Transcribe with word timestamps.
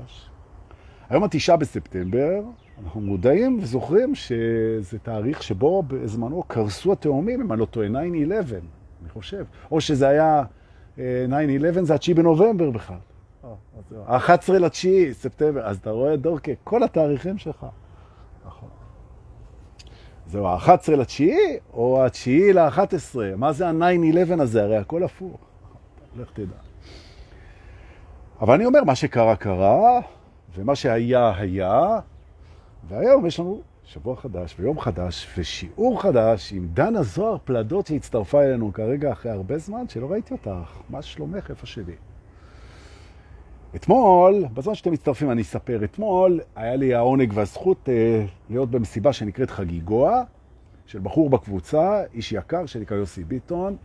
חדש. 0.00 0.30
היום 1.10 1.24
התשעה 1.24 1.56
בספטמבר, 1.56 2.40
אנחנו 2.84 3.00
מודעים 3.00 3.58
וזוכרים 3.62 4.14
שזה 4.14 4.98
תאריך 5.02 5.42
שבו 5.42 5.82
בזמנו 5.82 6.42
קרסו 6.42 6.92
התאומים, 6.92 7.40
אם 7.40 7.52
אני 7.52 7.60
לא 7.60 7.64
טועה, 7.64 7.88
9-11, 7.88 7.90
אני 7.92 9.08
חושב. 9.08 9.44
או 9.70 9.80
שזה 9.80 10.08
היה 10.08 10.42
9-11, 10.96 11.00
זה 11.82 11.94
ה-9 11.94 12.14
בנובמבר 12.16 12.70
בכלל. 12.70 12.96
ה-11 14.06 14.52
לתשיעי, 14.52 15.14
ספטמבר. 15.14 15.66
אז 15.66 15.76
אתה 15.76 15.90
רואה, 15.90 16.16
דורקה, 16.16 16.52
כל 16.64 16.82
התאריכים 16.82 17.38
שלך. 17.38 17.66
נכון. 18.46 18.68
זהו, 20.26 20.46
ה-11 20.46 20.92
לתשיעי 20.96 21.58
או 21.72 22.04
התשיעי 22.06 22.52
ל-11? 22.52 23.16
מה 23.36 23.52
זה 23.52 23.68
ה-9-11 23.68 24.42
הזה? 24.42 24.62
הרי 24.62 24.76
הכל 24.76 25.02
הפוך. 25.02 25.38
לך 26.20 26.30
תדע. 26.32 26.69
אבל 28.40 28.54
אני 28.54 28.66
אומר, 28.66 28.84
מה 28.84 28.94
שקרה, 28.94 29.36
קרה, 29.36 30.00
ומה 30.54 30.74
שהיה, 30.74 31.32
היה, 31.36 31.98
והיום 32.88 33.26
יש 33.26 33.40
לנו 33.40 33.60
שבוע 33.84 34.16
חדש 34.16 34.54
ויום 34.58 34.80
חדש 34.80 35.26
ושיעור 35.38 36.02
חדש 36.02 36.52
עם 36.52 36.68
דנה 36.74 37.02
זוהר 37.02 37.36
פלדות 37.44 37.86
שהצטרפה 37.86 38.42
אלינו 38.42 38.72
כרגע 38.72 39.12
אחרי 39.12 39.32
הרבה 39.32 39.58
זמן 39.58 39.88
שלא 39.88 40.10
ראיתי 40.10 40.34
אותך. 40.34 40.80
מה 40.90 41.02
שלומך? 41.02 41.50
איפה 41.50 41.66
שלי? 41.66 41.94
אתמול, 43.76 44.44
בזמן 44.54 44.74
שאתם 44.74 44.92
מצטרפים 44.92 45.30
אני 45.30 45.42
אספר, 45.42 45.84
אתמול 45.84 46.40
היה 46.56 46.76
לי 46.76 46.94
העונג 46.94 47.32
והזכות 47.34 47.88
אה, 47.88 48.24
להיות 48.50 48.70
במסיבה 48.70 49.12
שנקראת 49.12 49.50
חגיגוע, 49.50 50.22
של 50.86 50.98
בחור 50.98 51.30
בקבוצה, 51.30 52.02
איש 52.14 52.32
יקר 52.32 52.66
שנקרא 52.66 52.96
יוסי 52.96 53.24
ביטון. 53.24 53.76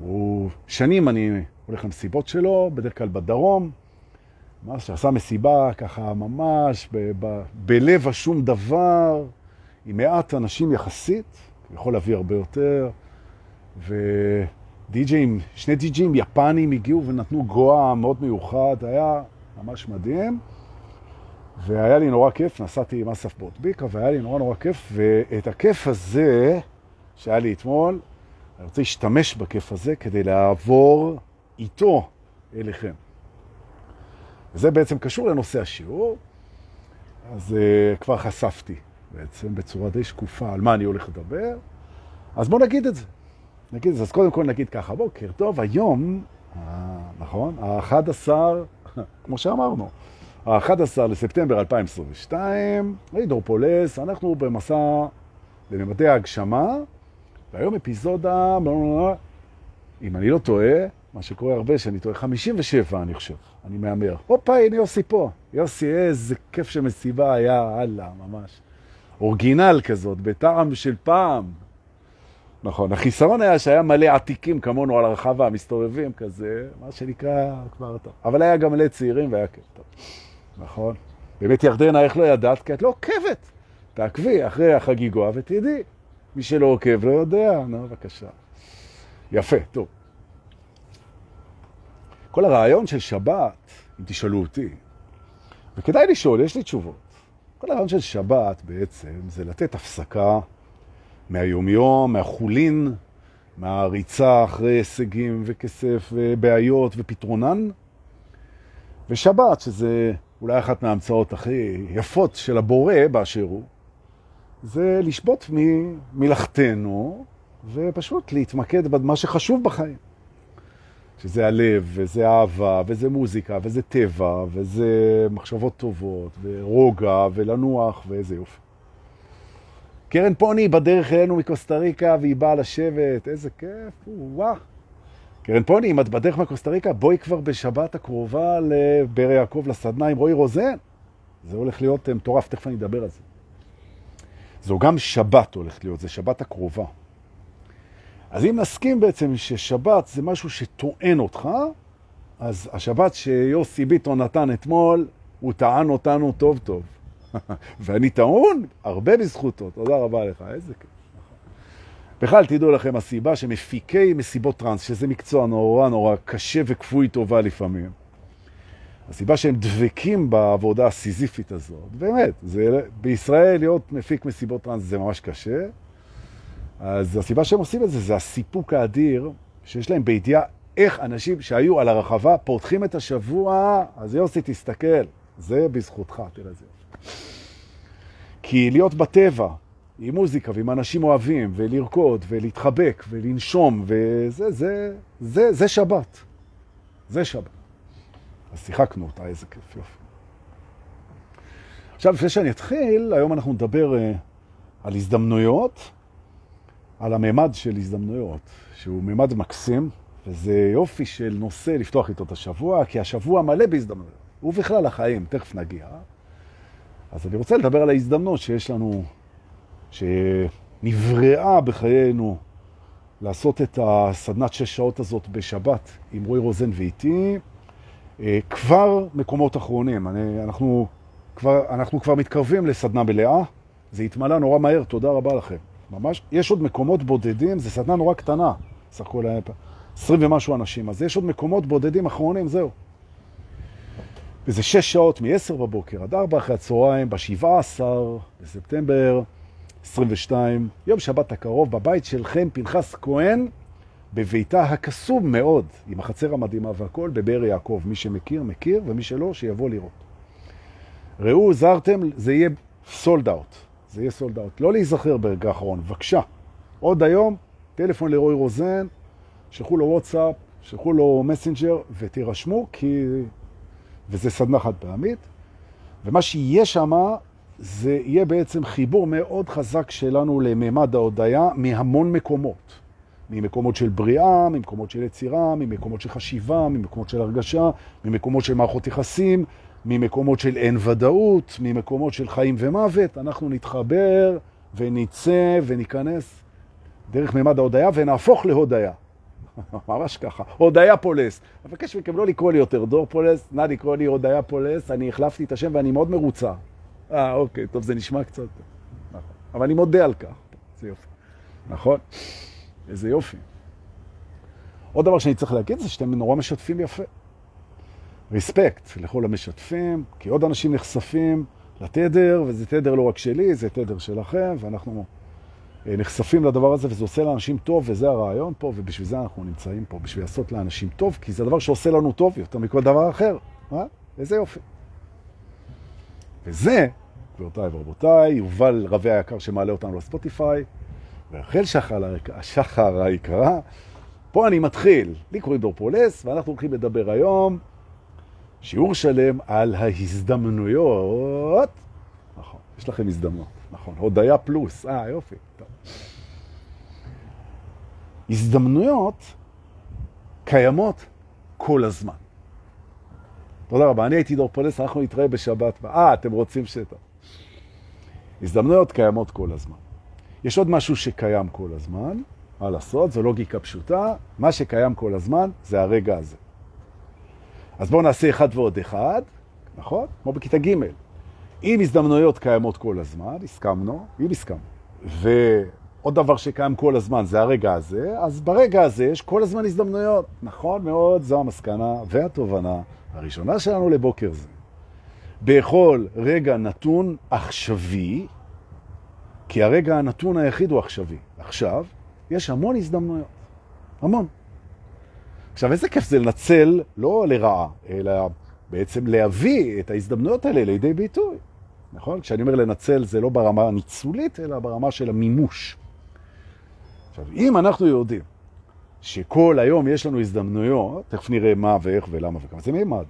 הוא 0.00 0.50
שנים 0.66 1.08
אני 1.08 1.42
הולך 1.66 1.84
למסיבות 1.84 2.28
שלו, 2.28 2.70
בדרך 2.74 2.98
כלל 2.98 3.08
בדרום, 3.08 3.70
ממש 4.66 4.86
שעשה 4.86 5.10
מסיבה 5.10 5.70
ככה 5.76 6.14
ממש 6.14 6.88
ב- 6.92 7.12
ב- 7.18 7.42
בלב 7.54 8.08
השום 8.08 8.42
דבר, 8.42 9.24
עם 9.86 9.96
מעט 9.96 10.34
אנשים 10.34 10.72
יחסית, 10.72 11.36
יכול 11.74 11.92
להביא 11.92 12.14
הרבה 12.16 12.34
יותר, 12.34 12.90
ודיג'ים, 14.88 15.38
שני 15.54 15.76
דיג'ים 15.76 16.14
יפנים 16.14 16.72
הגיעו 16.72 17.06
ונתנו 17.06 17.44
גואה 17.44 17.94
מאוד 17.94 18.16
מיוחד, 18.20 18.76
היה 18.82 19.22
ממש 19.62 19.88
מדהים. 19.88 20.38
והיה 21.66 21.98
לי 21.98 22.10
נורא 22.10 22.30
כיף, 22.30 22.60
נסעתי 22.60 23.00
עם 23.00 23.08
אסף 23.08 23.38
בוטביקה, 23.38 23.86
והיה 23.90 24.10
לי 24.10 24.18
נורא 24.18 24.38
נורא 24.38 24.54
כיף, 24.54 24.92
ואת 24.92 25.46
הכיף 25.46 25.86
הזה 25.86 26.60
שהיה 27.16 27.38
לי 27.38 27.52
אתמול, 27.52 27.98
אני 28.60 28.66
רוצה 28.66 28.80
להשתמש 28.80 29.34
בכיף 29.34 29.72
הזה 29.72 29.96
כדי 29.96 30.22
לעבור 30.22 31.18
איתו 31.58 32.08
אליכם. 32.56 32.92
וזה 34.54 34.70
בעצם 34.70 34.98
קשור 34.98 35.28
לנושא 35.28 35.60
השיעור, 35.60 36.16
אז 37.34 37.56
uh, 37.56 37.98
כבר 38.00 38.16
חשפתי 38.16 38.74
בעצם 39.10 39.54
בצורה 39.54 39.90
די 39.90 40.04
שקופה 40.04 40.52
על 40.52 40.60
מה 40.60 40.74
אני 40.74 40.84
הולך 40.84 41.08
לדבר, 41.08 41.56
אז 42.36 42.48
בואו 42.48 42.62
נגיד 42.62 42.86
את 42.86 42.94
זה. 42.94 43.04
נגיד 43.72 43.90
את 43.90 43.96
זה. 43.96 44.02
אז 44.02 44.12
קודם 44.12 44.30
כל 44.30 44.44
נגיד 44.44 44.68
ככה, 44.68 44.94
בוקר 44.94 45.30
טוב, 45.36 45.60
היום, 45.60 46.24
אה, 46.56 46.98
נכון, 47.18 47.56
ה-11, 47.60 48.30
כמו 49.24 49.38
שאמרנו, 49.38 49.88
ה-11 50.46 51.02
לספטמבר 51.08 51.60
2022, 51.60 52.96
הידרופולס, 53.12 53.98
אנחנו 53.98 54.34
במסע 54.34 55.06
לממדי 55.70 56.08
ההגשמה, 56.08 56.76
והיום 57.54 57.74
אפיזודה, 57.74 58.58
אם 60.02 60.16
אני 60.16 60.30
לא 60.30 60.38
טועה, 60.38 60.86
מה 61.14 61.22
שקורה 61.22 61.54
הרבה, 61.54 61.78
שאני 61.78 62.00
טועה, 62.00 62.14
57 62.14 63.02
אני 63.02 63.14
חושב, 63.14 63.34
אני 63.66 63.78
מאמר. 63.78 64.16
הופה, 64.26 64.56
הנה 64.56 64.76
יוסי 64.76 65.02
פה. 65.02 65.30
יוסי, 65.52 65.94
איזה 65.94 66.34
כיף 66.52 66.68
שמסיבה 66.68 67.34
היה, 67.34 67.62
הלאה, 67.62 68.08
ממש. 68.18 68.60
אורגינל 69.20 69.80
כזאת, 69.84 70.20
בטעם 70.20 70.74
של 70.74 70.94
פעם. 71.04 71.44
נכון, 72.64 72.92
החיסרון 72.92 73.42
היה 73.42 73.58
שהיה 73.58 73.82
מלא 73.82 74.06
עתיקים 74.06 74.60
כמונו 74.60 74.98
על 74.98 75.04
הרחבה, 75.04 75.50
מסתובבים 75.50 76.12
כזה, 76.12 76.68
מה 76.80 76.92
שנקרא 76.92 77.54
כבר 77.76 77.98
טוב. 77.98 78.12
אבל 78.24 78.42
היה 78.42 78.56
גם 78.56 78.72
מלא 78.72 78.88
צעירים 78.88 79.32
והיה 79.32 79.46
כיף 79.46 79.64
טוב. 79.74 79.84
נכון? 80.58 80.94
באמת 81.40 81.64
ירדנה, 81.64 82.02
איך 82.02 82.16
לא 82.16 82.24
ידעת? 82.24 82.62
כי 82.62 82.74
את 82.74 82.82
לא 82.82 82.88
עוקבת. 82.88 83.50
תעקבי 83.94 84.46
אחרי 84.46 84.74
החגיגוע 84.74 85.30
ותדעי. 85.34 85.82
מי 86.36 86.42
שלא 86.42 86.66
עוקב 86.66 87.04
לא 87.04 87.10
יודע, 87.10 87.60
נו, 87.68 87.82
בבקשה. 87.82 88.28
יפה, 89.32 89.56
טוב. 89.72 89.86
כל 92.30 92.44
הרעיון 92.44 92.86
של 92.86 92.98
שבת, 92.98 93.70
אם 94.00 94.04
תשאלו 94.04 94.40
אותי, 94.40 94.68
וכדאי 95.78 96.06
לשאול, 96.06 96.40
יש 96.40 96.56
לי 96.56 96.62
תשובות. 96.62 97.00
כל 97.58 97.70
הרעיון 97.70 97.88
של 97.88 98.00
שבת 98.00 98.62
בעצם 98.64 99.20
זה 99.28 99.44
לתת 99.44 99.74
הפסקה 99.74 100.40
מהיומיום, 101.30 102.12
מהחולין, 102.12 102.94
מהריצה 103.56 104.44
אחרי 104.44 104.72
הישגים 104.72 105.42
וכסף 105.46 106.10
ובעיות 106.12 106.94
ופתרונן. 106.96 107.68
ושבת, 109.10 109.60
שזה 109.60 110.12
אולי 110.42 110.58
אחת 110.58 110.82
מההמצאות 110.82 111.32
הכי 111.32 111.86
יפות 111.90 112.36
של 112.36 112.58
הבורא 112.58 112.94
באשר 113.10 113.42
הוא, 113.42 113.62
זה 114.62 115.00
לשבות 115.02 115.50
מלאכתנו 116.14 117.24
ופשוט 117.72 118.32
להתמקד 118.32 118.86
במה 118.86 119.16
שחשוב 119.16 119.64
בחיים. 119.64 119.96
שזה 121.22 121.46
הלב, 121.46 121.90
וזה 121.94 122.28
אהבה, 122.28 122.82
וזה 122.86 123.08
מוזיקה, 123.08 123.58
וזה 123.62 123.82
טבע, 123.82 124.44
וזה 124.52 125.26
מחשבות 125.30 125.76
טובות, 125.76 126.30
ורוגע, 126.42 127.28
ולנוח, 127.34 128.04
ואיזה 128.08 128.34
יופי. 128.34 128.60
קרן 130.08 130.34
פוני 130.34 130.68
בדרך 130.68 131.12
אלינו 131.12 131.36
מקוסטה 131.36 131.78
ריקה, 131.78 132.16
והיא 132.20 132.36
באה 132.36 132.54
לשבת, 132.54 133.28
איזה 133.28 133.50
כיף, 133.50 133.94
וואו. 134.06 134.54
קרן 135.42 135.62
פוני, 135.62 135.90
אם 135.90 136.00
את 136.00 136.08
בדרך 136.08 136.38
מקוסטה 136.38 136.70
ריקה, 136.70 136.92
בואי 136.92 137.18
כבר 137.18 137.40
בשבת 137.40 137.94
הקרובה 137.94 138.60
לבר 138.60 139.30
יעקב 139.30 139.62
לסדנה 139.66 140.06
עם 140.06 140.16
רועי 140.16 140.32
רוזן. 140.32 140.74
זה 141.44 141.56
הולך 141.56 141.80
להיות 141.82 142.08
מטורף, 142.08 142.48
תכף 142.48 142.66
אני 142.66 142.74
אדבר 142.74 143.02
על 143.02 143.08
זה. 143.08 143.20
זו 144.62 144.78
גם 144.78 144.98
שבת 144.98 145.54
הולכת 145.54 145.84
להיות, 145.84 146.00
זה 146.00 146.08
שבת 146.08 146.40
הקרובה. 146.40 146.84
אז 148.30 148.44
אם 148.44 148.56
נסכים 148.60 149.00
בעצם 149.00 149.36
ששבת 149.36 150.06
זה 150.06 150.22
משהו 150.22 150.50
שטוען 150.50 151.18
אותך, 151.18 151.48
אז 152.40 152.70
השבת 152.72 153.14
שיוסי 153.14 153.84
ביטון 153.84 154.22
נתן 154.22 154.52
אתמול, 154.52 155.08
הוא 155.40 155.52
טען 155.52 155.90
אותנו 155.90 156.32
טוב 156.32 156.58
טוב. 156.58 156.82
ואני 157.80 158.10
טעון 158.10 158.66
הרבה 158.84 159.16
בזכותו, 159.16 159.70
תודה 159.70 159.96
רבה 159.96 160.24
לך, 160.24 160.44
איזה 160.54 160.74
כיף. 160.74 160.90
בכלל, 162.22 162.46
תדעו 162.46 162.70
לכם, 162.70 162.96
הסיבה 162.96 163.36
שמפיקי 163.36 164.12
מסיבות 164.14 164.56
טרנס, 164.56 164.82
שזה 164.82 165.06
מקצוע 165.06 165.46
נורא 165.46 165.88
נורא 165.88 166.16
קשה 166.24 166.62
וכפוי 166.66 167.08
טובה 167.08 167.40
לפעמים, 167.40 167.90
הסיבה 169.10 169.36
שהם 169.36 169.54
דבקים 169.54 170.30
בעבודה 170.30 170.86
הסיזיפית 170.86 171.52
הזאת, 171.52 171.92
באמת, 171.98 172.34
זה, 172.42 172.80
בישראל 173.00 173.58
להיות 173.60 173.92
מפיק 173.92 174.24
מסיבות 174.24 174.62
טרנס 174.62 174.82
זה 174.82 174.98
ממש 174.98 175.20
קשה, 175.20 175.66
אז 176.80 177.16
הסיבה 177.16 177.44
שהם 177.44 177.58
עושים 177.58 177.84
את 177.84 177.90
זה, 177.90 178.00
זה 178.00 178.16
הסיפוק 178.16 178.72
האדיר 178.72 179.30
שיש 179.64 179.90
להם 179.90 180.04
בידיעה 180.04 180.42
איך 180.76 181.00
אנשים 181.00 181.40
שהיו 181.40 181.80
על 181.80 181.88
הרחבה 181.88 182.38
פותחים 182.38 182.84
את 182.84 182.94
השבוע, 182.94 183.84
אז 183.96 184.14
יוסי, 184.14 184.40
תסתכל, 184.44 185.04
זה 185.38 185.68
בזכותך, 185.68 186.22
תראה 186.32 186.52
זה. 186.52 186.64
כי 188.42 188.70
להיות 188.70 188.94
בטבע, 188.94 189.48
עם 189.98 190.14
מוזיקה 190.14 190.52
ועם 190.54 190.70
אנשים 190.70 191.04
אוהבים, 191.04 191.52
ולרקוד, 191.56 192.24
ולהתחבק, 192.28 193.04
ולנשום, 193.08 193.84
וזה, 193.86 194.50
זה, 194.50 194.94
זה, 195.20 195.52
זה 195.52 195.68
שבת. 195.68 196.18
זה 197.08 197.24
שבת. 197.24 197.59
אז 198.52 198.58
שיחקנו 198.58 199.06
אותה, 199.06 199.26
איזה 199.26 199.46
כיף, 199.46 199.76
יופי. 199.76 199.92
עכשיו, 201.94 202.12
לפני 202.12 202.28
שאני 202.28 202.50
אתחיל, 202.50 203.12
היום 203.14 203.32
אנחנו 203.32 203.52
נדבר 203.52 203.92
uh, 203.92 204.16
על 204.84 204.94
הזדמנויות, 204.94 205.90
על 207.00 207.14
הממד 207.14 207.50
של 207.52 207.76
הזדמנויות, 207.76 208.40
שהוא 208.74 209.02
ממד 209.02 209.34
מקסים, 209.34 209.90
וזה 210.26 210.70
יופי 210.72 211.06
של 211.06 211.36
נושא 211.38 211.70
לפתוח 211.70 212.08
איתו 212.08 212.24
את 212.24 212.32
השבוע, 212.32 212.84
כי 212.84 213.00
השבוע 213.00 213.42
מלא 213.42 213.66
בהזדמנויות. 213.66 214.20
ובכלל 214.42 214.86
החיים, 214.86 215.24
תכף 215.28 215.54
נגיע. 215.54 215.86
אז 217.12 217.26
אני 217.26 217.36
רוצה 217.36 217.56
לדבר 217.56 217.82
על 217.82 217.90
ההזדמנות 217.90 218.40
שיש 218.40 218.70
לנו, 218.70 219.02
שנבראה 219.90 221.60
בחיינו 221.60 222.36
לעשות 223.20 223.62
את 223.62 223.78
הסדנת 223.82 224.52
שש 224.52 224.76
שעות 224.76 225.00
הזאת 225.00 225.28
בשבת 225.28 225.90
עם 226.12 226.24
רועי 226.24 226.40
רוזן 226.40 226.70
ואיתי. 226.72 227.38
אה, 228.22 228.38
כבר 228.50 229.06
מקומות 229.14 229.56
אחרונים, 229.56 230.08
אני, 230.08 230.44
אנחנו, 230.44 230.86
כבר, 231.36 231.62
אנחנו 231.70 232.00
כבר 232.00 232.14
מתקרבים 232.14 232.66
לסדנה 232.66 233.02
מלאה, 233.02 233.42
זה 233.92 234.02
התמלא 234.02 234.38
נורא 234.38 234.58
מהר, 234.58 234.84
תודה 234.84 235.08
רבה 235.08 235.34
לכם. 235.34 235.56
ממש, 235.90 236.22
יש 236.32 236.50
עוד 236.50 236.62
מקומות 236.62 237.02
בודדים, 237.02 237.58
זה 237.58 237.70
סדנה 237.70 237.96
נורא 237.96 238.14
קטנה, 238.14 238.52
סך 238.92 239.06
הכל 239.06 239.26
היה 239.26 239.40
20 239.96 240.20
ומשהו 240.22 240.54
אנשים, 240.54 240.88
אז 240.88 241.02
יש 241.02 241.16
עוד 241.16 241.24
מקומות 241.24 241.66
בודדים 241.66 242.06
אחרונים, 242.06 242.48
זהו. 242.48 242.70
וזה 244.48 244.62
שש 244.62 244.92
שעות 244.92 245.20
מ-10 245.20 245.54
בבוקר 245.54 246.02
עד 246.02 246.14
4 246.14 246.38
אחרי 246.38 246.54
הצהריים, 246.54 247.10
ב-17 247.10 247.82
בספטמבר 248.40 249.22
22, 249.84 250.68
יום 250.86 250.98
שבת 250.98 251.32
הקרוב, 251.32 251.70
בבית 251.70 252.04
של 252.04 252.24
חן 252.24 252.48
פנחס 252.52 252.94
כהן, 252.94 253.48
בביתה 254.14 254.62
הקסום 254.62 255.32
מאוד, 255.32 255.66
עם 255.88 256.00
החצר 256.00 256.34
המדהימה 256.34 256.70
והכל, 256.76 257.10
בבאר 257.10 257.44
יעקב. 257.44 257.80
מי 257.84 257.94
שמכיר, 257.94 258.42
מכיר, 258.42 258.82
ומי 258.86 259.02
שלא, 259.02 259.34
שיבוא 259.34 259.70
לראות. 259.70 259.90
ראו, 261.20 261.52
זרתם, 261.52 262.00
זה 262.16 262.32
יהיה 262.32 262.48
סולד 262.86 263.28
אאוט. 263.28 263.54
זה 263.88 264.00
יהיה 264.00 264.10
סולד 264.10 264.38
אאוט. 264.38 264.60
לא 264.60 264.72
להיזכר 264.72 265.16
ברגע 265.16 265.48
האחרון, 265.48 265.80
בבקשה. 265.80 266.20
עוד 266.80 267.02
היום, 267.02 267.36
טלפון 267.74 268.10
לרועי 268.10 268.34
רוזן, 268.34 268.86
שלחו 269.50 269.76
לו 269.76 269.86
וואטסאפ, 269.86 270.34
שלחו 270.62 270.92
לו 270.92 271.22
מסנג'ר, 271.26 271.78
ותירשמו, 271.98 272.66
כי... 272.72 273.04
וזה 274.10 274.30
סדנה 274.30 274.58
חד 274.58 274.74
פעמית. 274.78 275.18
ומה 276.04 276.22
שיהיה 276.22 276.64
שם, 276.64 276.90
זה 277.58 278.00
יהיה 278.04 278.24
בעצם 278.24 278.64
חיבור 278.64 279.06
מאוד 279.06 279.48
חזק 279.48 279.90
שלנו 279.90 280.40
לממד 280.40 280.94
ההודעה 280.94 281.48
מהמון 281.54 282.12
מקומות. 282.12 282.80
ממקומות 283.30 283.76
של 283.76 283.88
בריאה, 283.88 284.48
ממקומות 284.48 284.90
של 284.90 285.02
יצירה, 285.02 285.54
ממקומות 285.54 286.00
של 286.00 286.08
חשיבה, 286.08 286.68
ממקומות 286.68 287.08
של 287.08 287.20
הרגשה, 287.20 287.70
ממקומות 288.04 288.44
של 288.44 288.54
מערכות 288.54 288.86
יחסים, 288.86 289.44
ממקומות 289.84 290.40
של 290.40 290.56
אין 290.56 290.76
ודאות, 290.80 291.56
ממקומות 291.60 292.12
של 292.12 292.28
חיים 292.28 292.54
ומוות. 292.58 293.18
אנחנו 293.18 293.48
נתחבר 293.48 294.38
וניצא 294.74 295.60
וניכנס 295.66 296.42
דרך 297.10 297.34
ממד 297.34 297.58
ההודאה 297.58 297.90
ונהפוך 297.94 298.46
להודאה. 298.46 298.92
ממש 299.88 300.16
ככה. 300.16 300.42
הודאה 300.56 300.96
פולס. 300.96 301.40
אני 301.64 301.70
מבקש 301.72 301.96
מכם 301.96 302.16
לא 302.16 302.26
לקרוא 302.26 302.52
לי 302.52 302.58
יותר 302.58 302.84
דור 302.84 303.06
פולס, 303.06 303.48
נא 303.52 303.62
לקרוא 303.62 303.96
לי 303.96 304.04
הודאה 304.04 304.42
פולס. 304.42 304.90
אני 304.90 305.08
החלפתי 305.08 305.44
את 305.44 305.52
השם 305.52 305.70
ואני 305.74 305.92
מאוד 305.92 306.10
מרוצה. 306.10 306.52
אה, 307.12 307.32
אוקיי, 307.32 307.66
טוב, 307.66 307.82
זה 307.82 307.94
נשמע 307.94 308.24
קצת. 308.24 308.42
נכון. 309.10 309.20
אבל 309.54 309.64
אני 309.64 309.74
מודה 309.74 310.04
על 310.04 310.14
כך. 310.14 310.34
זה 310.80 310.88
יופי. 310.88 311.06
נכון? 311.70 311.98
איזה 312.88 313.08
יופי. 313.08 313.36
עוד 314.92 315.04
דבר 315.04 315.18
שאני 315.18 315.34
צריך 315.34 315.52
להגיד 315.52 315.78
זה 315.78 315.88
שאתם 315.88 316.14
נורא 316.14 316.36
משתפים 316.36 316.80
יפה. 316.80 317.02
respect 318.32 318.96
לכל 318.96 319.24
המשתפים, 319.24 320.04
כי 320.18 320.28
עוד 320.28 320.44
אנשים 320.44 320.74
נחשפים 320.74 321.44
לתדר, 321.80 322.42
וזה 322.46 322.66
תדר 322.66 322.94
לא 322.94 323.02
רק 323.02 323.18
שלי, 323.18 323.54
זה 323.54 323.70
תדר 323.70 323.98
שלכם, 323.98 324.56
ואנחנו 324.60 325.04
אה, 325.86 325.96
נחשפים 325.96 326.44
לדבר 326.44 326.72
הזה, 326.72 326.88
וזה 326.90 327.04
עושה 327.04 327.22
לאנשים 327.22 327.58
טוב, 327.58 327.84
וזה 327.86 328.08
הרעיון 328.08 328.52
פה, 328.58 328.72
ובשביל 328.76 329.06
זה 329.08 329.20
אנחנו 329.20 329.44
נמצאים 329.44 329.84
פה, 329.88 329.98
בשביל 329.98 330.24
לעשות 330.24 330.52
לאנשים 330.52 330.88
טוב, 330.96 331.18
כי 331.20 331.32
זה 331.32 331.42
הדבר 331.42 331.58
שעושה 331.58 331.90
לנו 331.90 332.12
טוב 332.12 332.38
יותר 332.38 332.58
מכל 332.58 332.82
דבר 332.82 333.10
אחר. 333.10 333.36
מה? 333.70 333.84
איזה 334.18 334.36
יופי. 334.36 334.60
וזה, 336.46 336.88
גבירותיי 337.34 337.68
ורבותיי, 337.72 338.32
יובל 338.32 338.86
רבי 338.90 339.10
היקר 339.10 339.38
שמעלה 339.38 339.72
אותנו 339.72 339.98
לספוטיפיי, 339.98 340.64
ורחל 341.32 341.64
שחר, 341.64 342.02
שחר 342.42 343.02
היקרה, 343.02 343.60
פה 344.32 344.48
אני 344.48 344.58
מתחיל. 344.58 345.14
לי 345.32 345.40
קוראים 345.40 345.60
דור 345.60 345.72
פולס, 345.76 346.24
ואנחנו 346.24 346.52
הולכים 346.52 346.72
לדבר 346.72 347.10
היום 347.10 347.58
שיעור 348.60 348.94
שלם 348.94 349.38
על 349.46 349.74
ההזדמנויות. 349.74 351.70
נכון, 352.38 352.60
יש 352.78 352.88
לכם 352.88 353.08
הזדמנות, 353.08 353.46
נכון. 353.72 353.94
הודיה 353.98 354.38
פלוס, 354.38 354.86
אה, 354.86 355.08
יופי. 355.08 355.36
טוב. 355.56 355.68
הזדמנויות 358.30 359.34
קיימות 360.44 361.06
כל 361.56 361.84
הזמן. 361.84 362.14
תודה 363.68 363.86
רבה, 363.86 364.06
אני 364.06 364.16
הייתי 364.16 364.36
דור 364.36 364.48
פולס, 364.52 364.80
אנחנו 364.80 365.02
נתראה 365.02 365.28
בשבת. 365.28 365.84
אה, 365.84 366.14
אתם 366.14 366.32
רוצים 366.32 366.66
שטח. 366.66 366.96
הזדמנויות 368.42 368.92
קיימות 368.92 369.30
כל 369.30 369.52
הזמן. 369.52 369.89
יש 370.44 370.58
עוד 370.58 370.70
משהו 370.70 370.96
שקיים 370.96 371.48
כל 371.48 371.68
הזמן, 371.76 372.22
מה 372.60 372.70
לעשות, 372.70 373.12
זו 373.12 373.22
לוגיקה 373.22 373.60
פשוטה, 373.60 374.14
מה 374.38 374.52
שקיים 374.52 374.94
כל 374.94 375.14
הזמן 375.14 375.50
זה 375.64 375.80
הרגע 375.80 376.18
הזה. 376.18 376.36
אז 377.78 377.90
בואו 377.90 378.02
נעשה 378.02 378.30
אחד 378.30 378.48
ועוד 378.54 378.78
אחד, 378.78 379.22
נכון? 379.78 380.06
כמו 380.22 380.32
בכיתה 380.32 380.58
ג'. 380.58 380.74
אם 381.64 381.80
הזדמנויות 381.80 382.38
קיימות 382.38 382.76
כל 382.76 382.98
הזמן, 382.98 383.36
הסכמנו, 383.44 384.06
אם 384.20 384.30
הסכמנו, 384.30 384.60
ועוד 385.02 386.14
דבר 386.14 386.36
שקיים 386.36 386.74
כל 386.74 386.96
הזמן 386.96 387.24
זה 387.24 387.40
הרגע 387.40 387.72
הזה, 387.72 388.18
אז 388.18 388.40
ברגע 388.40 388.82
הזה 388.82 389.04
יש 389.04 389.22
כל 389.22 389.42
הזמן 389.42 389.64
הזדמנויות. 389.64 390.26
נכון 390.42 390.84
מאוד, 390.84 391.22
זו 391.22 391.40
המסקנה 391.40 391.94
והתובנה 392.06 392.80
הראשונה 393.14 393.58
שלנו 393.58 393.90
לבוקר 393.90 394.30
זה. 394.32 394.48
בכל 395.42 396.06
רגע 396.16 396.56
נתון 396.56 397.16
עכשווי, 397.30 398.26
כי 399.50 399.62
הרגע 399.62 399.98
הנתון 399.98 400.36
היחיד 400.36 400.70
הוא 400.70 400.78
עכשווי. 400.78 401.16
עכשיו, 401.38 401.84
יש 402.30 402.50
המון 402.50 402.76
הזדמנויות. 402.76 403.26
המון. 404.02 404.26
עכשיו, 405.52 405.72
איזה 405.72 405.88
כיף 405.88 406.04
זה 406.04 406.18
לנצל, 406.18 406.82
לא 406.96 407.24
לרעה, 407.28 407.68
אלא 407.88 408.28
בעצם 408.70 409.06
להביא 409.06 409.80
את 409.80 409.90
ההזדמנויות 409.90 410.46
האלה 410.46 410.64
לידי 410.64 410.92
ביטוי. 410.92 411.36
נכון? 411.92 412.20
כשאני 412.20 412.42
אומר 412.42 412.54
לנצל, 412.54 413.04
זה 413.04 413.20
לא 413.20 413.28
ברמה 413.28 413.68
הניצולית, 413.68 414.40
אלא 414.40 414.58
ברמה 414.58 414.90
של 414.90 415.08
המימוש. 415.08 415.76
עכשיו, 417.10 417.24
אם 417.34 417.56
אנחנו 417.56 417.86
יודעים 417.86 418.22
שכל 419.00 419.58
היום 419.58 419.88
יש 419.88 420.06
לנו 420.06 420.20
הזדמנויות, 420.20 421.04
תכף 421.08 421.30
נראה 421.30 421.54
מה 421.54 421.76
ואיך 421.82 422.06
ולמה 422.10 422.38
וכמה, 422.42 422.60
זה 422.60 422.72
מימד. 422.72 423.04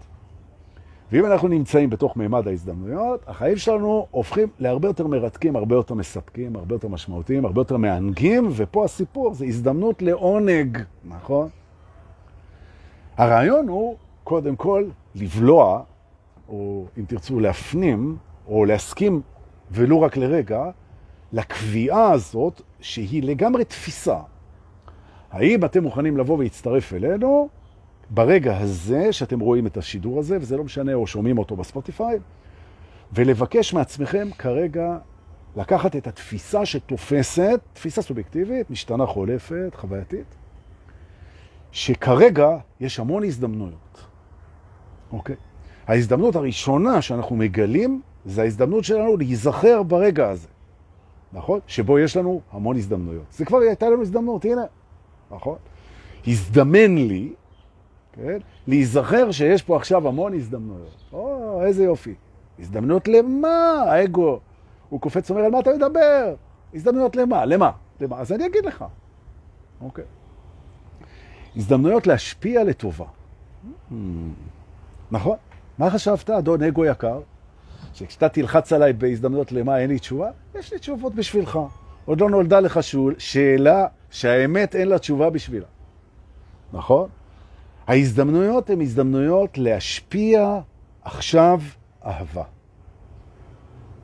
ואם 1.12 1.26
אנחנו 1.26 1.48
נמצאים 1.48 1.90
בתוך 1.90 2.16
מימד 2.16 2.48
ההזדמנויות, 2.48 3.20
החיים 3.26 3.56
שלנו 3.56 4.06
הופכים 4.10 4.48
להרבה 4.58 4.88
יותר 4.88 5.06
מרתקים, 5.06 5.56
הרבה 5.56 5.76
יותר 5.76 5.94
מספקים, 5.94 6.56
הרבה 6.56 6.74
יותר 6.74 6.88
משמעותיים, 6.88 7.44
הרבה 7.44 7.60
יותר 7.60 7.76
מענגים, 7.76 8.48
ופה 8.56 8.84
הסיפור 8.84 9.34
זה 9.34 9.44
הזדמנות 9.44 10.02
לעונג, 10.02 10.78
נכון? 11.04 11.48
הרעיון 13.16 13.68
הוא 13.68 13.96
קודם 14.24 14.56
כל 14.56 14.84
לבלוע, 15.14 15.82
או 16.48 16.84
אם 16.98 17.04
תרצו 17.04 17.40
להפנים, 17.40 18.16
או 18.48 18.64
להסכים, 18.64 19.20
ולא 19.70 19.96
רק 19.96 20.16
לרגע, 20.16 20.64
לקביעה 21.32 22.12
הזאת 22.12 22.62
שהיא 22.80 23.22
לגמרי 23.22 23.64
תפיסה. 23.64 24.18
האם 25.30 25.64
אתם 25.64 25.82
מוכנים 25.82 26.16
לבוא 26.16 26.38
והצטרף 26.38 26.92
אלינו 26.92 27.48
ברגע 28.10 28.58
הזה 28.58 29.12
שאתם 29.12 29.40
רואים 29.40 29.66
את 29.66 29.76
השידור 29.76 30.18
הזה, 30.18 30.38
וזה 30.40 30.56
לא 30.56 30.64
משנה, 30.64 30.94
או 30.94 31.06
שומעים 31.06 31.38
אותו 31.38 31.56
בספוטיפיי, 31.56 32.18
ולבקש 33.12 33.74
מעצמכם 33.74 34.28
כרגע 34.38 34.98
לקחת 35.56 35.96
את 35.96 36.06
התפיסה 36.06 36.66
שתופסת, 36.66 37.60
תפיסה 37.72 38.02
סובייקטיבית, 38.02 38.70
משתנה 38.70 39.06
חולפת, 39.06 39.70
חווייתית, 39.74 40.36
שכרגע 41.72 42.58
יש 42.80 43.00
המון 43.00 43.24
הזדמנויות. 43.24 44.06
אוקיי? 45.12 45.36
ההזדמנות 45.86 46.36
הראשונה 46.36 47.02
שאנחנו 47.02 47.36
מגלים 47.36 48.00
זה 48.24 48.42
ההזדמנות 48.42 48.84
שלנו 48.84 49.16
להיזכר 49.16 49.82
ברגע 49.82 50.28
הזה, 50.28 50.48
נכון? 51.32 51.60
שבו 51.66 51.98
יש 51.98 52.16
לנו 52.16 52.40
המון 52.52 52.76
הזדמנויות. 52.76 53.24
זה 53.32 53.44
כבר 53.44 53.58
הייתה 53.58 53.90
לנו 53.90 54.02
הזדמנות, 54.02 54.44
הנה, 54.44 54.64
נכון? 55.30 55.56
הזדמן 56.26 56.96
לי, 56.96 57.32
כן? 58.12 58.38
להיזכר 58.66 59.30
שיש 59.30 59.62
פה 59.62 59.76
עכשיו 59.76 60.08
המון 60.08 60.34
הזדמנויות. 60.34 61.04
או, 61.12 61.62
איזה 61.64 61.84
יופי. 61.84 62.14
הזדמנות 62.58 63.08
למה? 63.08 63.84
האגו. 63.88 64.40
הוא 64.88 65.00
קופץ 65.00 65.30
ואומר, 65.30 65.44
על 65.44 65.50
מה 65.50 65.60
אתה 65.60 65.70
מדבר? 65.76 66.34
הזדמנויות 66.74 67.16
למה? 67.16 67.44
למה? 67.44 67.70
למה? 68.00 68.20
אז 68.20 68.32
אני 68.32 68.46
אגיד 68.46 68.64
לך. 68.64 68.84
אוקיי. 69.80 70.04
הזדמנויות 71.56 72.06
להשפיע 72.06 72.64
לטובה. 72.64 73.04
Hmm. 73.90 73.94
נכון? 75.10 75.36
מה 75.78 75.90
חשבת, 75.90 76.30
אדון 76.30 76.62
אגו 76.62 76.84
יקר? 76.84 77.20
שכשאתה 77.94 78.28
תלחץ 78.28 78.72
עליי 78.72 78.92
בהזדמנויות 78.92 79.52
למה 79.52 79.78
אין 79.78 79.90
לי 79.90 79.98
תשובה, 79.98 80.30
יש 80.54 80.72
לי 80.72 80.78
תשובות 80.78 81.14
בשבילך. 81.14 81.58
עוד 82.04 82.20
לא 82.20 82.30
נולדה 82.30 82.60
לך 82.60 82.80
שאלה 83.18 83.86
שהאמת 84.10 84.74
אין 84.74 84.88
לה 84.88 84.98
תשובה 84.98 85.30
בשבילה. 85.30 85.66
נכון? 86.72 87.08
ההזדמנויות 87.90 88.70
הן 88.70 88.80
הזדמנויות 88.80 89.58
להשפיע 89.58 90.60
עכשיו 91.02 91.60
אהבה. 92.04 92.42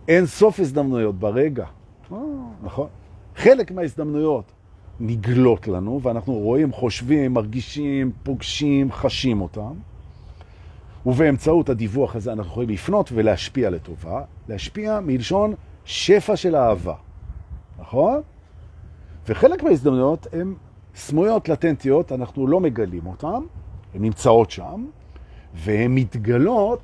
אין 0.09 0.26
סוף 0.26 0.61
הזדמנויות 0.61 1.19
ברגע. 1.19 1.66
אה, 2.12 2.19
נכון. 2.62 2.88
חלק 3.37 3.71
מההזדמנויות 3.71 4.52
נגלות 5.00 5.69
לנו, 5.69 6.00
ואנחנו 6.02 6.35
רואים, 6.35 6.73
חושבים, 6.73 7.35
מרגישים, 7.35 8.12
פוגשים, 8.23 8.93
חשים 8.93 9.40
אותם. 9.40 9.73
ובאמצעות 11.07 11.69
הדיווח 11.69 12.16
הזה 12.16 12.33
אנחנו 12.33 12.50
יכולים 12.50 12.71
לפנות 12.71 13.11
ולהשפיע 13.12 13.71
לטובה. 13.71 14.23
להשפיע 14.49 15.00
מלשון 15.00 15.55
שפע 15.85 16.37
של 16.37 16.57
אהבה. 16.57 16.95
נכון? 17.78 18.21
וחלק 19.28 19.62
מההזדמנויות 19.62 20.26
הן 20.33 20.55
סמויות, 20.95 21.49
לטנטיות, 21.49 22.12
אנחנו 22.12 22.47
לא 22.47 22.61
מגלים 22.61 23.07
אותן, 23.07 23.40
הן 23.97 24.03
נמצאות 24.03 24.50
שם, 24.50 24.87
והן 25.55 25.95
מתגלות 25.95 26.81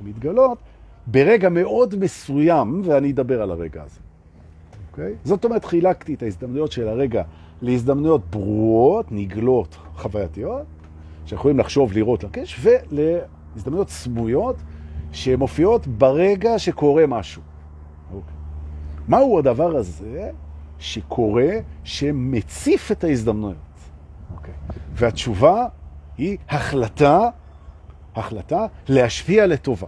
הן 0.00 0.06
מתגלות 0.06 0.58
ברגע 1.06 1.48
מאוד 1.48 1.94
מסוים, 1.98 2.82
ואני 2.84 3.10
אדבר 3.10 3.42
על 3.42 3.50
הרגע 3.50 3.82
הזה. 3.82 4.00
אוקיי? 4.90 5.14
זאת 5.24 5.44
אומרת, 5.44 5.64
חילקתי 5.64 6.14
את 6.14 6.22
ההזדמנויות 6.22 6.72
של 6.72 6.88
הרגע 6.88 7.22
להזדמנויות 7.62 8.20
ברורות, 8.30 9.06
נגלות, 9.10 9.76
חווייתיות, 9.96 10.66
שיכולים 11.26 11.58
לחשוב, 11.58 11.92
לראות, 11.92 12.24
לקש, 12.24 12.60
ולהזדמנויות 12.62 13.88
סמויות 13.88 14.56
שמופיעות 15.12 15.86
ברגע 15.86 16.58
שקורה 16.58 17.06
משהו. 17.06 17.42
אוקיי. 18.14 18.34
מהו 19.08 19.38
הדבר 19.38 19.76
הזה 19.76 20.30
שקורה, 20.78 21.50
שמציף 21.84 22.92
את 22.92 23.04
ההזדמנויות? 23.04 23.56
אוקיי. 24.34 24.54
והתשובה 24.94 25.66
היא 26.18 26.38
החלטה, 26.48 27.28
החלטה 28.16 28.66
להשפיע 28.88 29.46
לטובה. 29.46 29.86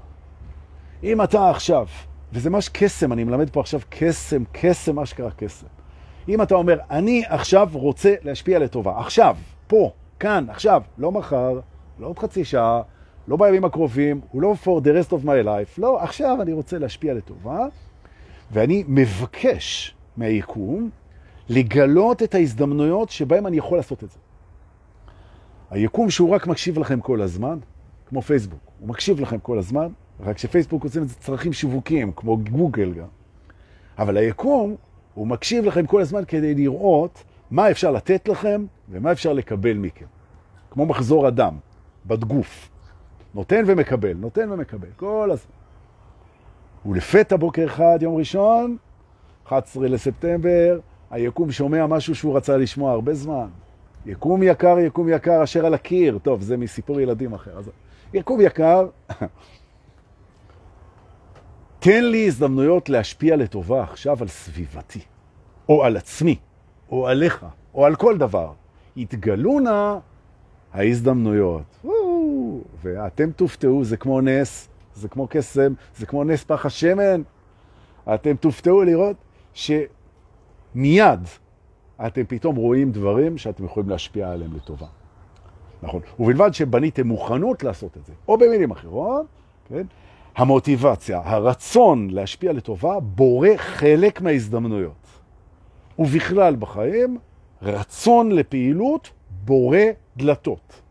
אם 1.05 1.23
אתה 1.23 1.51
עכשיו, 1.51 1.87
וזה 2.33 2.51
ממש 2.51 2.69
קסם, 2.69 3.13
אני 3.13 3.25
מלמד 3.25 3.51
פה 3.51 3.61
עכשיו 3.61 3.81
קסם, 3.89 4.43
קסם, 4.53 4.97
מה 4.97 5.07
שקרה 5.07 5.31
קסם. 5.31 5.67
אם 6.29 6.43
אתה 6.43 6.55
אומר, 6.55 6.79
אני 6.91 7.23
עכשיו 7.27 7.69
רוצה 7.73 8.15
להשפיע 8.23 8.59
לטובה, 8.59 8.99
עכשיו, 8.99 9.37
פה, 9.67 9.91
כאן, 10.19 10.47
עכשיו, 10.51 10.83
לא 10.99 11.13
מחר, 11.13 11.61
לא 11.99 12.07
עוד 12.07 12.19
חצי 12.19 12.45
שעה, 12.45 12.83
לא 13.29 13.37
בימים 13.37 13.65
הקרובים, 13.65 14.21
הוא 14.31 14.43
לא 14.43 14.55
for 14.65 14.81
the 14.85 14.89
rest 14.89 15.13
of 15.13 15.25
my 15.25 15.45
life, 15.45 15.79
לא, 15.79 16.03
עכשיו 16.03 16.43
אני 16.43 16.53
רוצה 16.53 16.79
להשפיע 16.79 17.15
לטובה, 17.15 17.67
ואני 18.53 18.85
מבקש 18.89 19.95
מהיקום 20.17 20.91
לגלות 21.49 22.23
את 22.23 22.35
ההזדמנויות 22.35 23.11
שבהן 23.11 23.47
אני 23.47 23.57
יכול 23.57 23.79
לעשות 23.79 24.05
את 24.05 24.11
זה. 24.11 24.19
היקום 25.71 26.11
שהוא 26.11 26.31
רק 26.31 26.47
מקשיב 26.47 26.79
לכם 26.79 27.01
כל 27.01 27.23
הזמן, 27.23 27.59
כמו 28.07 28.23
פייסבוק, 28.23 28.61
הוא 28.81 28.89
מקשיב 28.89 29.21
לכם 29.21 29.39
כל 29.39 29.59
הזמן, 29.59 29.89
רק 30.21 30.39
שפייסבוק 30.39 30.85
עושים 30.85 31.03
את 31.03 31.09
זה 31.09 31.15
צרכים 31.15 31.53
שיווקיים, 31.53 32.13
כמו 32.13 32.39
גוגל 32.39 32.93
גם. 32.93 33.07
אבל 33.99 34.17
היקום, 34.17 34.77
הוא 35.15 35.27
מקשיב 35.27 35.65
לכם 35.65 35.87
כל 35.87 36.01
הזמן 36.01 36.25
כדי 36.29 36.55
לראות 36.55 37.25
מה 37.51 37.71
אפשר 37.71 37.91
לתת 37.91 38.29
לכם 38.29 38.65
ומה 38.89 39.13
אפשר 39.13 39.33
לקבל 39.33 39.73
מכם. 39.73 40.05
כמו 40.71 40.87
מחזור 40.87 41.29
אדם, 41.29 41.55
בדגוף. 42.07 42.71
נותן 43.35 43.63
ומקבל, 43.67 44.13
נותן 44.13 44.53
ומקבל, 44.53 44.89
כל 44.97 45.31
הזמן. 45.33 45.53
ולפתע 46.87 47.37
בוקר 47.37 47.65
אחד, 47.65 47.99
יום 48.01 48.17
ראשון, 48.17 48.77
11 49.45 49.89
לספטמבר, 49.89 50.79
היקום 51.11 51.53
שומע 51.53 51.87
משהו 51.87 52.15
שהוא 52.15 52.37
רצה 52.37 52.57
לשמוע 52.57 52.93
הרבה 52.93 53.15
זמן. 53.15 53.49
יקום 54.07 54.43
יקר, 54.43 54.79
יקום 54.79 55.09
יקר, 55.09 55.45
אשר 55.45 55.67
על 55.67 55.75
הקיר. 55.75 56.19
טוב, 56.23 56.43
זה 56.43 56.57
מסיפור 56.57 57.01
ילדים 57.01 57.33
אחר. 57.33 57.59
אז 57.59 57.71
יקום 58.15 58.41
יקר, 58.41 58.87
תן 61.79 62.05
לי 62.05 62.27
הזדמנויות 62.27 62.89
להשפיע 62.89 63.37
לטובה 63.37 63.83
עכשיו 63.83 64.17
על 64.21 64.29
סביבתי, 64.29 65.01
או 65.69 65.85
על 65.85 65.97
עצמי, 65.97 66.37
או 66.91 67.09
עליך, 67.09 67.47
או 67.75 67.87
על 67.87 67.97
כל 67.97 68.19
דבר. 68.19 68.53
התגלו 68.97 69.61
נא 69.61 69.99
ההזדמנויות. 70.73 71.85
ואתם 72.83 73.31
תופתעו, 73.31 73.85
זה 73.85 73.97
כמו 73.97 74.21
נס, 74.21 74.69
זה 74.95 75.09
כמו 75.09 75.27
קסם, 75.31 75.73
זה 75.97 76.07
כמו 76.07 76.25
נס 76.25 76.45
פח 76.45 76.67
השמן. 76.67 77.23
אתם 78.15 78.37
תופתעו 78.37 78.83
לראות 78.83 79.17
שמיד 79.55 81.21
אתם 82.07 82.23
פתאום 82.29 82.57
רואים 82.57 82.93
דברים 82.93 83.39
שאתם 83.39 83.65
יכולים 83.65 83.89
להשפיע 83.89 84.31
עליהם 84.31 84.55
לטובה. 84.57 84.87
נכון. 85.83 86.01
ובלבד 86.19 86.55
שבניתם 86.55 87.07
מוכנות 87.07 87.63
לעשות 87.63 87.97
את 87.97 88.07
זה. 88.07 88.13
או 88.29 88.39
במילים 88.39 88.71
אחרות, 88.71 89.27
כן? 89.69 89.83
המוטיבציה, 90.37 91.21
הרצון 91.25 92.11
להשפיע 92.11 92.53
לטובה, 92.53 93.01
בורא 93.01 93.49
חלק 93.57 94.21
מההזדמנויות. 94.21 95.07
ובכלל 95.99 96.57
בחיים, 96.57 97.19
רצון 97.63 98.33
לפעילות 98.33 99.11
בורא 99.45 99.79
דלתות. 100.17 100.83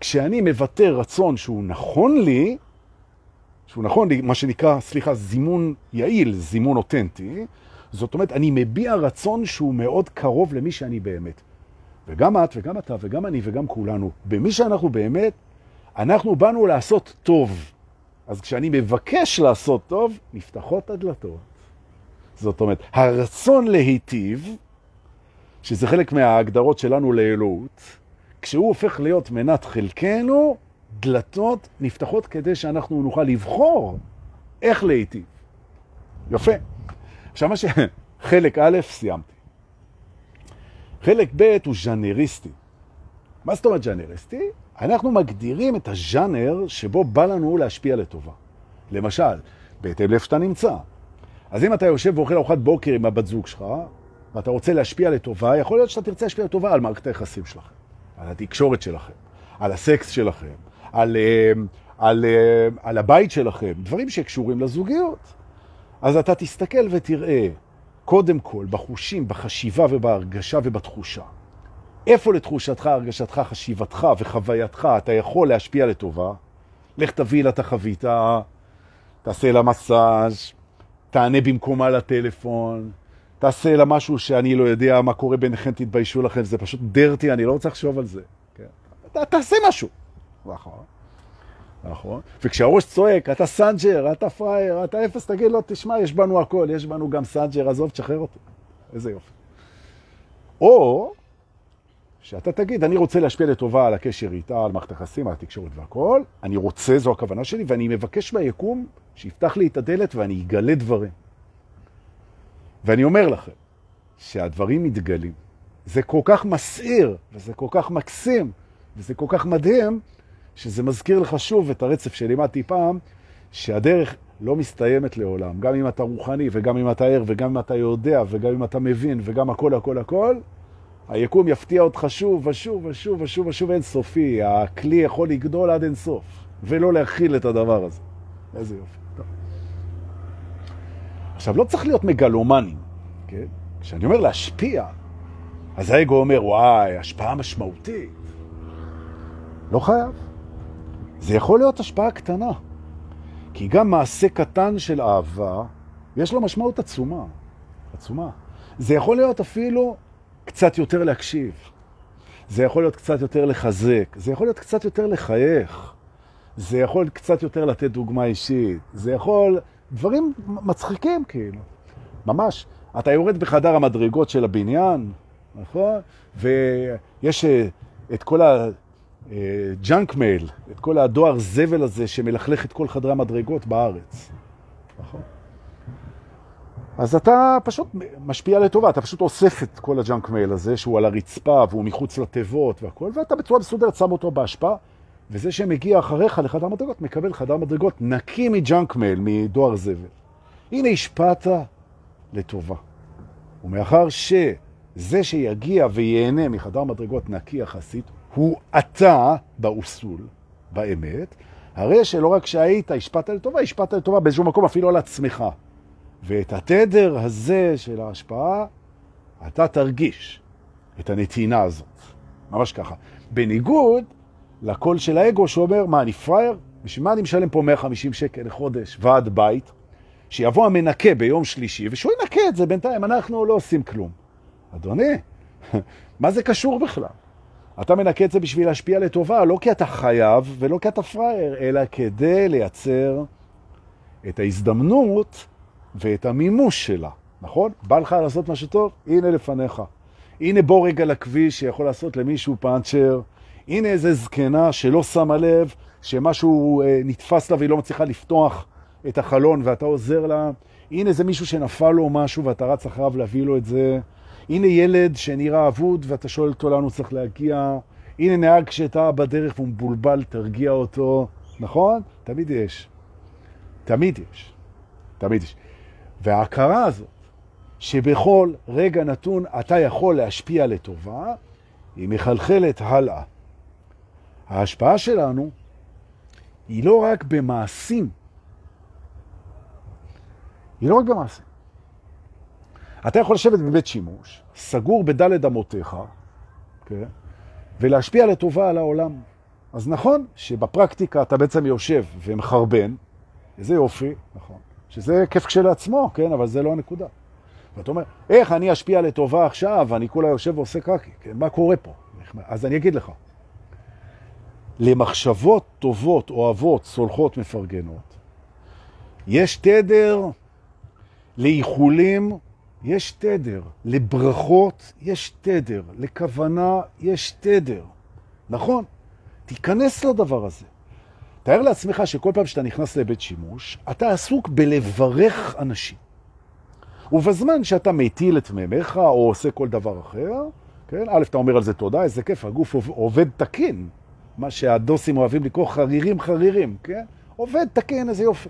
כשאני 0.00 0.40
מבטא 0.40 0.82
רצון 0.82 1.36
שהוא 1.36 1.64
נכון 1.64 2.20
לי, 2.20 2.56
שהוא 3.66 3.84
נכון 3.84 4.08
לי, 4.08 4.20
מה 4.20 4.34
שנקרא, 4.34 4.80
סליחה, 4.80 5.14
זימון 5.14 5.74
יעיל, 5.92 6.32
זימון 6.32 6.76
אותנטי, 6.76 7.46
זאת 7.94 8.14
אומרת, 8.14 8.32
אני 8.32 8.50
מביע 8.50 8.94
רצון 8.94 9.46
שהוא 9.46 9.74
מאוד 9.74 10.08
קרוב 10.08 10.54
למי 10.54 10.72
שאני 10.72 11.00
באמת. 11.00 11.40
וגם 12.08 12.36
את, 12.36 12.56
וגם 12.56 12.78
אתה, 12.78 12.96
וגם 13.00 13.26
אני, 13.26 13.40
וגם 13.42 13.66
כולנו, 13.66 14.10
במי 14.24 14.52
שאנחנו 14.52 14.88
באמת, 14.88 15.32
אנחנו 15.96 16.36
באנו 16.36 16.66
לעשות 16.66 17.14
טוב. 17.22 17.72
אז 18.26 18.40
כשאני 18.40 18.68
מבקש 18.72 19.40
לעשות 19.40 19.80
טוב, 19.86 20.18
נפתחות 20.34 20.90
הדלתות. 20.90 21.38
זאת 22.36 22.60
אומרת, 22.60 22.82
הרצון 22.92 23.66
להיטיב, 23.66 24.56
שזה 25.62 25.86
חלק 25.86 26.12
מההגדרות 26.12 26.78
שלנו 26.78 27.12
לאלוהות, 27.12 27.80
כשהוא 28.42 28.68
הופך 28.68 29.00
להיות 29.00 29.30
מנת 29.30 29.64
חלקנו, 29.64 30.56
דלתות 31.00 31.68
נפתחות 31.80 32.26
כדי 32.26 32.54
שאנחנו 32.54 33.02
נוכל 33.02 33.22
לבחור 33.22 33.98
איך 34.62 34.84
להיטיב. 34.84 35.24
יפה. 36.30 36.73
עכשיו 37.34 37.48
מה 37.48 37.56
ש... 37.56 37.64
חלק 38.20 38.58
א', 38.58 38.78
סיימתי. 38.80 39.32
חלק 41.02 41.28
ב' 41.36 41.56
הוא 41.66 41.74
ז'אנריסטי. 41.84 42.48
מה 43.44 43.54
זאת 43.54 43.66
אומרת 43.66 43.82
ז'אנריסטי? 43.82 44.42
אנחנו 44.80 45.12
מגדירים 45.12 45.76
את 45.76 45.88
הז'אנר 45.88 46.64
שבו 46.68 47.04
בא 47.04 47.26
לנו 47.26 47.56
להשפיע 47.56 47.96
לטובה. 47.96 48.32
למשל, 48.92 49.34
בהתאם 49.80 50.10
לאיפה 50.10 50.24
שאתה 50.24 50.38
נמצא. 50.38 50.76
אז 51.50 51.64
אם 51.64 51.74
אתה 51.74 51.86
יושב 51.86 52.18
ואוכל 52.18 52.34
ארוחת 52.34 52.58
בוקר 52.58 52.92
עם 52.92 53.04
הבת 53.04 53.26
זוג 53.26 53.46
שלך, 53.46 53.64
ואתה 54.34 54.50
רוצה 54.50 54.72
להשפיע 54.72 55.10
לטובה, 55.10 55.56
יכול 55.56 55.78
להיות 55.78 55.90
שאתה 55.90 56.02
תרצה 56.02 56.24
להשפיע 56.24 56.44
לטובה 56.44 56.72
על 56.72 56.80
מערכת 56.80 57.06
היחסים 57.06 57.44
שלכם, 57.44 57.74
על 58.16 58.28
התקשורת 58.28 58.82
שלכם, 58.82 59.12
על 59.60 59.72
הסקס 59.72 60.08
שלכם, 60.08 60.54
על, 60.92 61.16
אה, 61.16 61.52
על, 61.98 62.24
אה, 62.24 62.68
על 62.82 62.98
הבית 62.98 63.30
שלכם, 63.30 63.72
דברים 63.82 64.10
שקשורים 64.10 64.60
לזוגיות. 64.60 65.34
אז 66.04 66.16
אתה 66.16 66.34
תסתכל 66.34 66.86
ותראה, 66.90 67.48
קודם 68.04 68.38
כל, 68.38 68.66
בחושים, 68.70 69.28
בחשיבה 69.28 69.86
ובהרגשה 69.90 70.58
ובתחושה. 70.62 71.22
איפה 72.06 72.34
לתחושתך, 72.34 72.86
הרגשתך, 72.86 73.42
חשיבתך 73.48 74.06
וחווייתך 74.18 74.88
אתה 74.98 75.12
יכול 75.12 75.48
להשפיע 75.48 75.86
לטובה? 75.86 76.32
לך 76.98 77.10
תביא 77.10 77.44
לה 77.44 77.50
את 77.50 77.58
החביתה, 77.58 78.40
תעשה 79.22 79.52
לה 79.52 79.62
מסאז', 79.62 80.52
תענה 81.10 81.40
במקומה 81.40 81.90
לטלפון, 81.90 82.90
תעשה 83.38 83.76
לה 83.76 83.84
משהו 83.84 84.18
שאני 84.18 84.54
לא 84.54 84.64
יודע 84.64 85.00
מה 85.02 85.14
קורה 85.14 85.36
ביניכם, 85.36 85.70
תתביישו 85.70 86.22
לכם, 86.22 86.44
זה 86.44 86.58
פשוט 86.58 86.80
dirty, 86.80 87.32
אני 87.32 87.44
לא 87.44 87.52
רוצה 87.52 87.68
לחשוב 87.68 87.98
על 87.98 88.06
זה. 88.06 88.22
כן. 88.54 89.24
תעשה 89.24 89.56
משהו. 89.68 89.88
נכון. 90.46 90.93
נכון. 91.90 92.20
וכשהראש 92.44 92.84
צועק, 92.84 93.30
אתה 93.30 93.46
סנג'ר, 93.46 94.12
אתה 94.12 94.30
פרייר, 94.30 94.84
אתה 94.84 95.04
אפס, 95.04 95.26
תגיד 95.26 95.52
לו, 95.52 95.60
תשמע, 95.66 96.00
יש 96.00 96.12
בנו 96.12 96.40
הכל, 96.40 96.68
יש 96.70 96.86
בנו 96.86 97.10
גם 97.10 97.24
סנג'ר, 97.24 97.68
עזוב, 97.68 97.90
תשחרר 97.90 98.18
אותי. 98.18 98.38
איזה 98.94 99.10
יופי. 99.10 99.30
או 100.60 101.12
שאתה 102.20 102.52
תגיד, 102.52 102.84
אני 102.84 102.96
רוצה 102.96 103.20
להשפיע 103.20 103.46
לטובה 103.46 103.86
על 103.86 103.94
הקשר 103.94 104.32
איתה, 104.32 104.64
על 104.64 104.72
מערכת 104.72 104.90
היחסים, 104.90 105.26
על 105.26 105.32
התקשורת 105.32 105.70
והכל, 105.74 106.22
אני 106.42 106.56
רוצה, 106.56 106.98
זו 106.98 107.12
הכוונה 107.12 107.44
שלי, 107.44 107.64
ואני 107.66 107.88
מבקש 107.88 108.32
מהיקום 108.34 108.86
שיפתח 109.14 109.56
לי 109.56 109.66
את 109.66 109.76
הדלת 109.76 110.14
ואני 110.14 110.42
אגלה 110.42 110.74
דברים. 110.74 111.10
ואני 112.84 113.04
אומר 113.04 113.28
לכם 113.28 113.52
שהדברים 114.18 114.84
מתגלים. 114.84 115.32
זה 115.86 116.02
כל 116.02 116.20
כך 116.24 116.44
מסעיר, 116.44 117.16
וזה 117.32 117.54
כל 117.54 117.68
כך 117.70 117.90
מקסים, 117.90 118.52
וזה 118.96 119.14
כל 119.14 119.26
כך 119.28 119.46
מדהים, 119.46 120.00
שזה 120.56 120.82
מזכיר 120.82 121.18
לך 121.18 121.38
שוב 121.38 121.70
את 121.70 121.82
הרצף 121.82 122.14
שלימדתי 122.14 122.62
פעם, 122.62 122.98
שהדרך 123.50 124.16
לא 124.40 124.56
מסתיימת 124.56 125.16
לעולם. 125.16 125.60
גם 125.60 125.74
אם 125.74 125.88
אתה 125.88 126.02
רוחני, 126.02 126.48
וגם 126.52 126.76
אם 126.76 126.90
אתה 126.90 127.04
ער, 127.04 127.22
וגם 127.26 127.50
אם 127.50 127.58
אתה 127.58 127.74
יודע, 127.76 128.22
וגם 128.28 128.52
אם 128.52 128.64
אתה 128.64 128.78
מבין, 128.78 129.20
וגם 129.24 129.50
הכל, 129.50 129.74
הכל, 129.74 129.98
הכל, 129.98 130.36
היקום 131.08 131.48
יפתיע 131.48 131.82
אותך 131.82 132.04
שוב 132.08 132.46
ושוב 132.46 132.86
ושוב 132.86 133.20
ושוב 133.20 133.46
ושוב 133.46 133.70
אינסופי. 133.70 134.42
הכלי 134.42 134.96
יכול 134.96 135.28
לגדול 135.28 135.70
עד 135.70 135.82
אינסוף, 135.82 136.24
ולא 136.62 136.92
להכיל 136.92 137.36
את 137.36 137.44
הדבר 137.44 137.84
הזה. 137.84 138.00
איזה 138.56 138.76
יופי. 138.76 138.98
עכשיו, 141.34 141.56
לא 141.56 141.64
צריך 141.64 141.86
להיות 141.86 142.04
מגלומנים, 142.04 142.76
כן? 143.26 143.46
כשאני 143.80 144.04
אומר 144.04 144.16
להשפיע, 144.16 144.86
אז 145.76 145.90
האגו 145.90 146.16
אומר, 146.16 146.44
וואי, 146.44 146.96
השפעה 146.96 147.34
משמעותית. 147.34 148.10
לא 149.72 149.78
חייב. 149.80 150.23
זה 151.24 151.34
יכול 151.36 151.58
להיות 151.58 151.80
השפעה 151.80 152.10
קטנה, 152.10 152.50
כי 153.54 153.68
גם 153.68 153.90
מעשה 153.90 154.28
קטן 154.28 154.78
של 154.78 155.00
אהבה, 155.00 155.62
יש 156.16 156.32
לו 156.32 156.40
משמעות 156.40 156.78
עצומה. 156.78 157.24
עצומה. 157.94 158.30
זה 158.78 158.94
יכול 158.94 159.16
להיות 159.16 159.40
אפילו 159.40 159.96
קצת 160.44 160.78
יותר 160.78 161.04
להקשיב. 161.04 161.52
זה 162.48 162.62
יכול 162.62 162.82
להיות 162.82 162.96
קצת 162.96 163.20
יותר 163.20 163.44
לחזק. 163.44 164.16
זה 164.16 164.32
יכול 164.32 164.46
להיות 164.46 164.58
קצת 164.58 164.84
יותר 164.84 165.06
לחייך. 165.06 165.94
זה 166.56 166.78
יכול 166.78 167.08
קצת 167.08 167.42
יותר 167.42 167.64
לתת 167.64 167.90
דוגמה 167.90 168.24
אישית, 168.24 168.78
זה 168.92 169.12
יכול, 169.12 169.60
דברים 169.92 170.32
מצחיקים 170.46 171.24
כאילו, 171.24 171.60
ממש. 172.26 172.66
אתה 172.98 173.12
יורד 173.12 173.38
בחדר 173.38 173.74
המדרגות 173.74 174.28
של 174.28 174.44
הבניין, 174.44 175.12
נכון? 175.54 176.00
ויש 176.36 177.44
אה, 177.44 177.66
את 178.14 178.22
כל 178.22 178.40
הג'אנק 179.30 180.14
מייל, 180.14 180.48
את 180.72 180.80
כל 180.80 180.98
הדואר 180.98 181.38
זבל 181.38 181.82
הזה 181.82 182.06
שמלכלך 182.06 182.64
את 182.64 182.72
כל 182.72 182.88
חדרי 182.88 183.12
המדרגות 183.12 183.66
בארץ, 183.66 184.30
נכון? 185.00 185.20
אז 186.98 187.14
אתה 187.14 187.56
פשוט 187.64 187.88
משפיע 188.26 188.58
לטובה, 188.58 188.90
אתה 188.90 189.00
פשוט 189.00 189.20
אוסף 189.20 189.62
את 189.62 189.78
כל 189.80 189.98
ה 189.98 190.04
junk 190.04 190.30
mail 190.30 190.52
הזה, 190.52 190.76
שהוא 190.76 190.98
על 190.98 191.04
הרצפה 191.04 191.64
והוא 191.70 191.84
מחוץ 191.84 192.18
לתיבות 192.18 192.82
והכל, 192.82 193.10
ואתה 193.14 193.36
בצורה 193.36 193.60
מסודרת 193.60 193.94
שם 193.96 194.12
אותו 194.12 194.30
בהשפעה, 194.30 194.76
וזה 195.30 195.52
שמגיע 195.52 195.98
אחריך 195.98 196.38
לחדר 196.38 196.68
מדרגות, 196.68 197.02
מקבל 197.02 197.32
חדר 197.32 197.56
מדרגות 197.56 197.94
נקי 198.00 198.48
מ 198.48 198.58
junk 198.58 198.96
mail, 198.96 199.18
מדואר 199.22 199.76
זבל. 199.76 200.08
הנה 200.72 200.88
השפעת 200.88 201.46
לטובה. 202.32 202.76
ומאחר 203.64 204.08
שזה 204.08 205.22
שיגיע 205.22 205.86
ויהנה 205.92 206.48
מחדר 206.48 206.84
מדרגות 206.84 207.30
נקי 207.30 207.56
יחסית, 207.56 208.04
הוא 208.34 208.56
אתה 208.78 209.36
ב 209.58 209.64
oversoul, 209.64 210.20
באמת, 210.72 211.34
הרי 211.74 212.04
שלא 212.04 212.28
רק 212.28 212.46
שהיית, 212.46 212.90
השפעת 212.90 213.28
לטובה, 213.28 213.60
השפעת 213.60 213.92
לטובה 213.92 214.20
באיזשהו 214.20 214.44
מקום 214.44 214.64
אפילו 214.64 214.88
על 214.88 214.96
עצמך. 214.96 215.44
ואת 216.22 216.52
התדר 216.52 217.18
הזה 217.18 217.76
של 217.76 218.00
ההשפעה, 218.00 218.66
אתה 219.46 219.68
תרגיש 219.68 220.40
את 221.00 221.10
הנתינה 221.10 221.62
הזאת. 221.62 221.86
ממש 222.50 222.72
ככה. 222.72 222.94
בניגוד 223.30 224.04
לקול 224.62 224.98
של 224.98 225.18
האגו 225.18 225.48
שאומר, 225.48 225.86
מה, 225.86 226.02
אני 226.02 226.12
פרייר? 226.12 226.58
בשביל 226.84 227.04
מה 227.04 227.12
אני 227.12 227.22
משלם 227.22 227.48
פה 227.48 227.62
150 227.62 228.12
שקל 228.12 228.42
לחודש 228.42 228.96
ועד 229.00 229.28
בית? 229.28 229.72
שיבוא 230.30 230.66
המנקה 230.66 231.14
ביום 231.14 231.44
שלישי, 231.44 231.88
ושהוא 231.90 232.12
ינקה 232.20 232.40
את 232.48 232.56
זה 232.56 232.66
בינתיים, 232.66 233.04
אנחנו 233.04 233.44
לא 233.44 233.54
עושים 233.54 233.82
כלום. 233.82 234.10
אדוני, 234.76 235.18
מה 236.20 236.30
זה 236.30 236.42
קשור 236.42 236.78
בכלל? 236.78 237.23
אתה 237.80 237.94
מנקה 237.94 238.24
את 238.24 238.32
זה 238.32 238.40
בשביל 238.40 238.66
להשפיע 238.66 238.98
לטובה, 238.98 239.44
לא 239.44 239.58
כי 239.60 239.70
אתה 239.70 239.86
חייב 239.86 240.56
ולא 240.58 240.78
כי 240.78 240.88
אתה 240.88 241.02
פרייר, 241.02 241.56
אלא 241.60 241.80
כדי 241.92 242.48
לייצר 242.48 243.24
את 244.28 244.38
ההזדמנות 244.38 245.46
ואת 245.94 246.26
המימוש 246.26 246.86
שלה, 246.86 247.10
נכון? 247.42 247.72
בא 247.82 247.98
לך 247.98 248.16
לעשות 248.22 248.48
משהו 248.48 248.68
טוב? 248.68 248.92
הנה 249.06 249.30
לפניך. 249.30 249.82
הנה 250.40 250.62
בוא 250.62 250.88
רגע 250.88 251.04
לכביש 251.04 251.60
שיכול 251.60 251.86
לעשות 251.86 252.16
למישהו 252.16 252.56
פאנצ'ר. 252.60 253.20
הנה 253.68 253.88
איזה 253.88 254.14
זקנה 254.14 254.72
שלא 254.72 255.02
שמה 255.02 255.36
לב 255.36 255.74
שמשהו 256.02 256.82
אה, 256.82 257.00
נתפס 257.04 257.50
לה 257.50 257.56
והיא 257.56 257.70
לא 257.70 257.76
מצליחה 257.76 258.04
לפתוח 258.04 258.66
את 259.08 259.18
החלון 259.18 259.60
ואתה 259.64 259.84
עוזר 259.84 260.26
לה. 260.26 260.50
הנה 260.90 261.12
זה 261.12 261.24
מישהו 261.24 261.46
שנפל 261.46 261.90
לו 261.90 262.10
משהו 262.10 262.44
ואתה 262.44 262.66
רץ 262.66 262.86
אחריו 262.86 263.16
להביא 263.16 263.42
לו 263.42 263.56
את 263.56 263.64
זה. 263.64 264.00
הנה 264.48 264.66
ילד 264.66 265.16
שנראה 265.16 265.68
אבוד 265.68 266.06
ואתה 266.08 266.28
שואל 266.28 266.48
אותו 266.48 266.70
לאן 266.70 266.82
הוא 266.82 266.90
צריך 266.90 267.12
להגיע. 267.12 267.78
הנה 268.18 268.36
נהג 268.36 268.70
שאתה 268.70 269.12
בדרך 269.12 269.54
והוא 269.56 269.68
מבולבל, 269.68 270.22
תרגיע 270.22 270.70
אותו. 270.70 271.28
נכון? 271.60 272.02
תמיד 272.24 272.50
יש. 272.50 272.88
תמיד 273.84 274.18
יש. 274.32 274.52
תמיד 275.18 275.42
יש. 275.42 275.56
וההכרה 276.20 276.84
הזאת, 276.84 277.06
שבכל 277.78 278.52
רגע 278.68 279.04
נתון 279.04 279.44
אתה 279.60 279.78
יכול 279.78 280.16
להשפיע 280.16 280.66
לטובה, 280.66 281.34
היא 281.96 282.08
מחלחלת 282.08 282.80
הלאה. 282.80 283.22
ההשפעה 284.48 284.98
שלנו 284.98 285.50
היא 286.68 286.84
לא 286.84 287.02
רק 287.02 287.24
במעשים, 287.24 288.08
היא 290.80 290.88
לא 290.90 290.98
רק 290.98 291.04
במעשים. 291.04 291.43
אתה 293.08 293.18
יכול 293.18 293.34
לשבת 293.34 293.58
בבית 293.58 293.86
שימוש, 293.86 294.42
סגור 294.56 295.04
בדלת 295.04 295.44
אמותיך, 295.44 295.96
כן? 296.86 297.04
ולהשפיע 297.80 298.26
לטובה 298.26 298.68
על 298.70 298.78
העולם. 298.78 299.12
אז 299.72 299.88
נכון 299.88 300.26
שבפרקטיקה 300.36 301.22
אתה 301.22 301.36
בעצם 301.36 301.66
יושב 301.66 302.04
ומחרבן, 302.20 302.94
איזה 303.58 303.74
יופי, 303.74 304.14
נכון. 304.34 304.58
שזה 304.88 305.24
כיף 305.30 305.46
כשלעצמו, 305.46 306.10
כן, 306.14 306.32
אבל 306.32 306.46
זה 306.46 306.62
לא 306.62 306.72
הנקודה. 306.72 307.06
ואתה 307.76 307.90
אומר, 307.90 308.02
איך 308.30 308.52
אני 308.52 308.72
אשפיע 308.72 309.00
לטובה 309.00 309.46
עכשיו, 309.46 309.96
אני 309.96 310.08
כולה 310.08 310.28
יושב 310.28 310.58
ועושה 310.58 310.80
קקי, 310.80 311.10
כן, 311.20 311.32
מה 311.34 311.48
קורה 311.50 311.76
פה? 311.76 311.92
אז 312.46 312.66
אני 312.66 312.76
אגיד 312.76 312.94
לך, 312.94 313.10
למחשבות 314.78 315.64
טובות, 315.78 316.30
אוהבות, 316.30 316.84
סולחות, 316.84 317.38
מפרגנות, 317.38 318.16
יש 319.26 319.56
תדר 319.56 320.20
לאיחולים, 321.38 322.32
יש 322.84 323.12
תדר, 323.12 323.62
לברכות 323.84 324.92
יש 325.02 325.32
תדר, 325.40 325.82
לכוונה 325.98 326.80
יש 327.00 327.30
תדר. 327.40 327.82
נכון? 328.50 328.84
תיכנס 329.46 330.04
לדבר 330.04 330.46
הזה. 330.46 330.64
תאר 331.42 331.62
לעצמך 331.62 332.02
שכל 332.04 332.30
פעם 332.34 332.46
שאתה 332.46 332.62
נכנס 332.62 332.96
לבית 332.96 333.20
שימוש, 333.20 333.78
אתה 333.90 334.10
עסוק 334.10 334.48
בלברך 334.48 335.56
אנשים. 335.58 335.98
ובזמן 337.12 337.64
שאתה 337.64 337.92
מטיל 337.92 338.38
את 338.38 338.50
מימיך 338.50 338.96
או 338.96 339.28
עושה 339.28 339.50
כל 339.50 339.68
דבר 339.68 340.00
אחר, 340.00 340.32
כן? 340.88 341.04
א', 341.08 341.22
אתה 341.22 341.38
אומר 341.38 341.56
על 341.56 341.62
זה 341.62 341.74
תודה, 341.74 342.02
איזה 342.02 342.22
כיף, 342.22 342.44
הגוף 342.44 342.74
עובד 342.88 343.26
תקין. 343.36 343.88
מה 344.38 344.50
שהדוסים 344.50 345.16
אוהבים 345.16 345.44
לקרוא 345.44 345.66
חרירים 345.66 346.20
חרירים, 346.20 346.76
כן? 346.82 347.04
עובד 347.36 347.66
תקין, 347.72 348.08
איזה 348.08 348.22
יופי. 348.22 348.48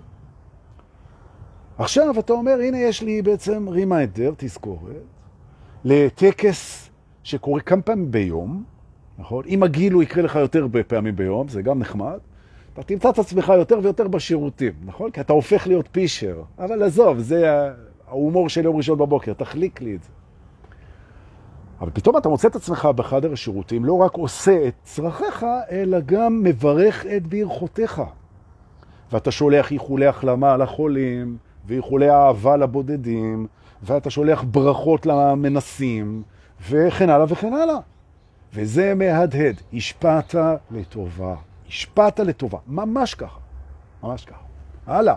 עכשיו 1.77 2.19
אתה 2.19 2.33
אומר, 2.33 2.57
הנה 2.63 2.77
יש 2.77 3.01
לי 3.01 3.21
בעצם 3.21 3.69
רימיידר, 3.69 4.31
תזכורת, 4.37 5.03
לטקס 5.83 6.89
שקורה 7.23 7.61
כמה 7.61 7.81
פעמים 7.81 8.11
ביום, 8.11 8.63
נכון? 9.17 9.45
אם 9.47 9.63
הגיל 9.63 9.93
הוא 9.93 10.03
יקרה 10.03 10.23
לך 10.23 10.35
יותר 10.35 10.67
פעמים 10.87 11.15
ביום, 11.15 11.47
זה 11.47 11.61
גם 11.61 11.79
נחמד. 11.79 12.17
אתה 12.73 12.83
תמצא 12.83 13.09
את 13.09 13.19
עצמך 13.19 13.53
יותר 13.57 13.79
ויותר 13.83 14.07
בשירותים, 14.07 14.73
נכון? 14.85 15.11
כי 15.11 15.21
אתה 15.21 15.33
הופך 15.33 15.67
להיות 15.67 15.89
פישר. 15.91 16.41
אבל 16.59 16.83
עזוב, 16.83 17.19
זה 17.19 17.69
ההומור 18.07 18.49
של 18.49 18.65
יום 18.65 18.75
ראשון 18.75 18.97
בבוקר, 18.97 19.33
תחליק 19.33 19.81
לי 19.81 19.95
את 19.95 20.03
זה. 20.03 20.09
אבל 21.81 21.91
פתאום 21.93 22.17
אתה 22.17 22.29
מוצא 22.29 22.47
את 22.47 22.55
עצמך 22.55 22.85
בחדר 22.95 23.33
השירותים, 23.33 23.85
לא 23.85 23.97
רק 23.97 24.13
עושה 24.13 24.67
את 24.67 24.73
צרכיך, 24.83 25.45
אלא 25.71 25.99
גם 26.05 26.43
מברך 26.43 27.05
את 27.05 27.27
ברכותיך. 27.27 28.01
ואתה 29.11 29.31
שולח 29.31 29.71
איחולי 29.71 30.05
החלמה 30.05 30.57
לחולים, 30.57 31.37
ואיחולי 31.67 32.09
אהבה 32.09 32.57
לבודדים, 32.57 33.47
ואתה 33.83 34.09
שולח 34.09 34.43
ברכות 34.43 35.05
למנסים, 35.05 36.23
וכן 36.69 37.09
הלאה 37.09 37.25
וכן 37.29 37.53
הלאה. 37.53 37.77
וזה 38.53 38.95
מהדהד, 38.95 39.61
השפעת 39.73 40.35
לטובה. 40.71 41.35
השפעת 41.67 42.19
לטובה, 42.19 42.59
ממש 42.67 43.15
ככה, 43.15 43.39
ממש 44.03 44.25
ככה. 44.25 44.43
הלאה. 44.87 45.15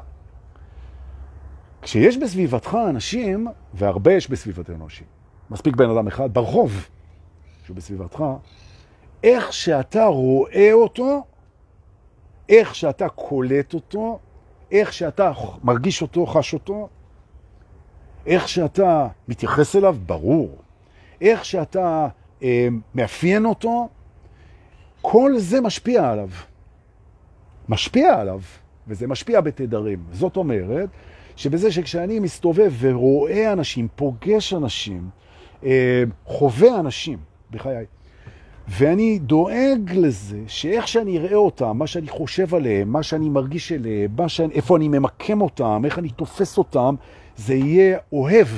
כשיש 1.83 2.17
בסביבתך 2.17 2.79
אנשים, 2.89 3.47
והרבה 3.75 4.13
יש 4.13 4.31
בסביבתנו 4.31 4.85
אנשים, 4.85 5.07
מספיק 5.51 5.77
בן 5.77 5.91
אדם 5.91 6.07
אחד 6.07 6.35
ברחוב 6.35 6.89
שהוא 7.65 7.77
בסביבתך, 7.77 8.25
איך 9.25 9.53
שאתה 9.53 10.05
רואה 10.05 10.73
אותו, 10.73 11.25
איך 12.49 12.75
שאתה 12.75 13.09
קולט 13.09 13.75
אותו, 13.75 14.19
איך 14.71 14.93
שאתה 14.93 15.33
מרגיש 15.63 16.03
אותו, 16.03 16.27
חש 16.27 16.55
אותו, 16.55 16.89
איך 18.27 18.49
שאתה 18.49 19.09
מתייחס 19.29 19.77
אליו, 19.77 19.97
ברור. 20.07 20.57
איך 21.21 21.45
שאתה 21.45 22.09
אה, 22.43 22.69
מאפיין 22.95 23.45
אותו, 23.45 23.89
כל 25.03 25.33
זה 25.39 25.61
משפיע 25.61 26.11
עליו. 26.11 26.29
משפיע 27.69 28.21
עליו, 28.21 28.41
וזה 28.89 29.07
משפיע 29.07 29.41
בתדרים. 29.41 30.05
זאת 30.13 30.37
אומרת, 30.37 30.89
שבזה 31.37 31.73
שכשאני 31.73 32.21
מסתובב 32.21 32.73
ורואה 32.81 33.53
אנשים, 33.53 33.89
פוגש 33.97 34.55
אנשים, 34.55 35.11
אה, 35.65 36.03
חווה 36.25 36.81
אנשים 36.81 37.19
בחיי, 37.51 37.85
ואני 38.69 39.19
דואג 39.19 39.93
לזה 39.95 40.39
שאיך 40.47 40.89
שאני 40.89 41.19
אראה 41.19 41.35
אותם, 41.35 41.79
מה 41.79 41.87
שאני 41.87 42.09
חושב 42.09 42.55
עליהם, 42.55 42.93
מה 42.93 43.03
שאני 43.03 43.29
מרגיש 43.29 43.73
אליהם, 43.73 44.29
שאני, 44.29 44.55
איפה 44.55 44.77
אני 44.77 44.89
ממקם 44.89 45.41
אותם, 45.41 45.83
איך 45.85 45.99
אני 45.99 46.09
תופס 46.09 46.59
אותם, 46.59 46.95
זה 47.37 47.55
יהיה 47.55 47.99
אוהב. 48.13 48.49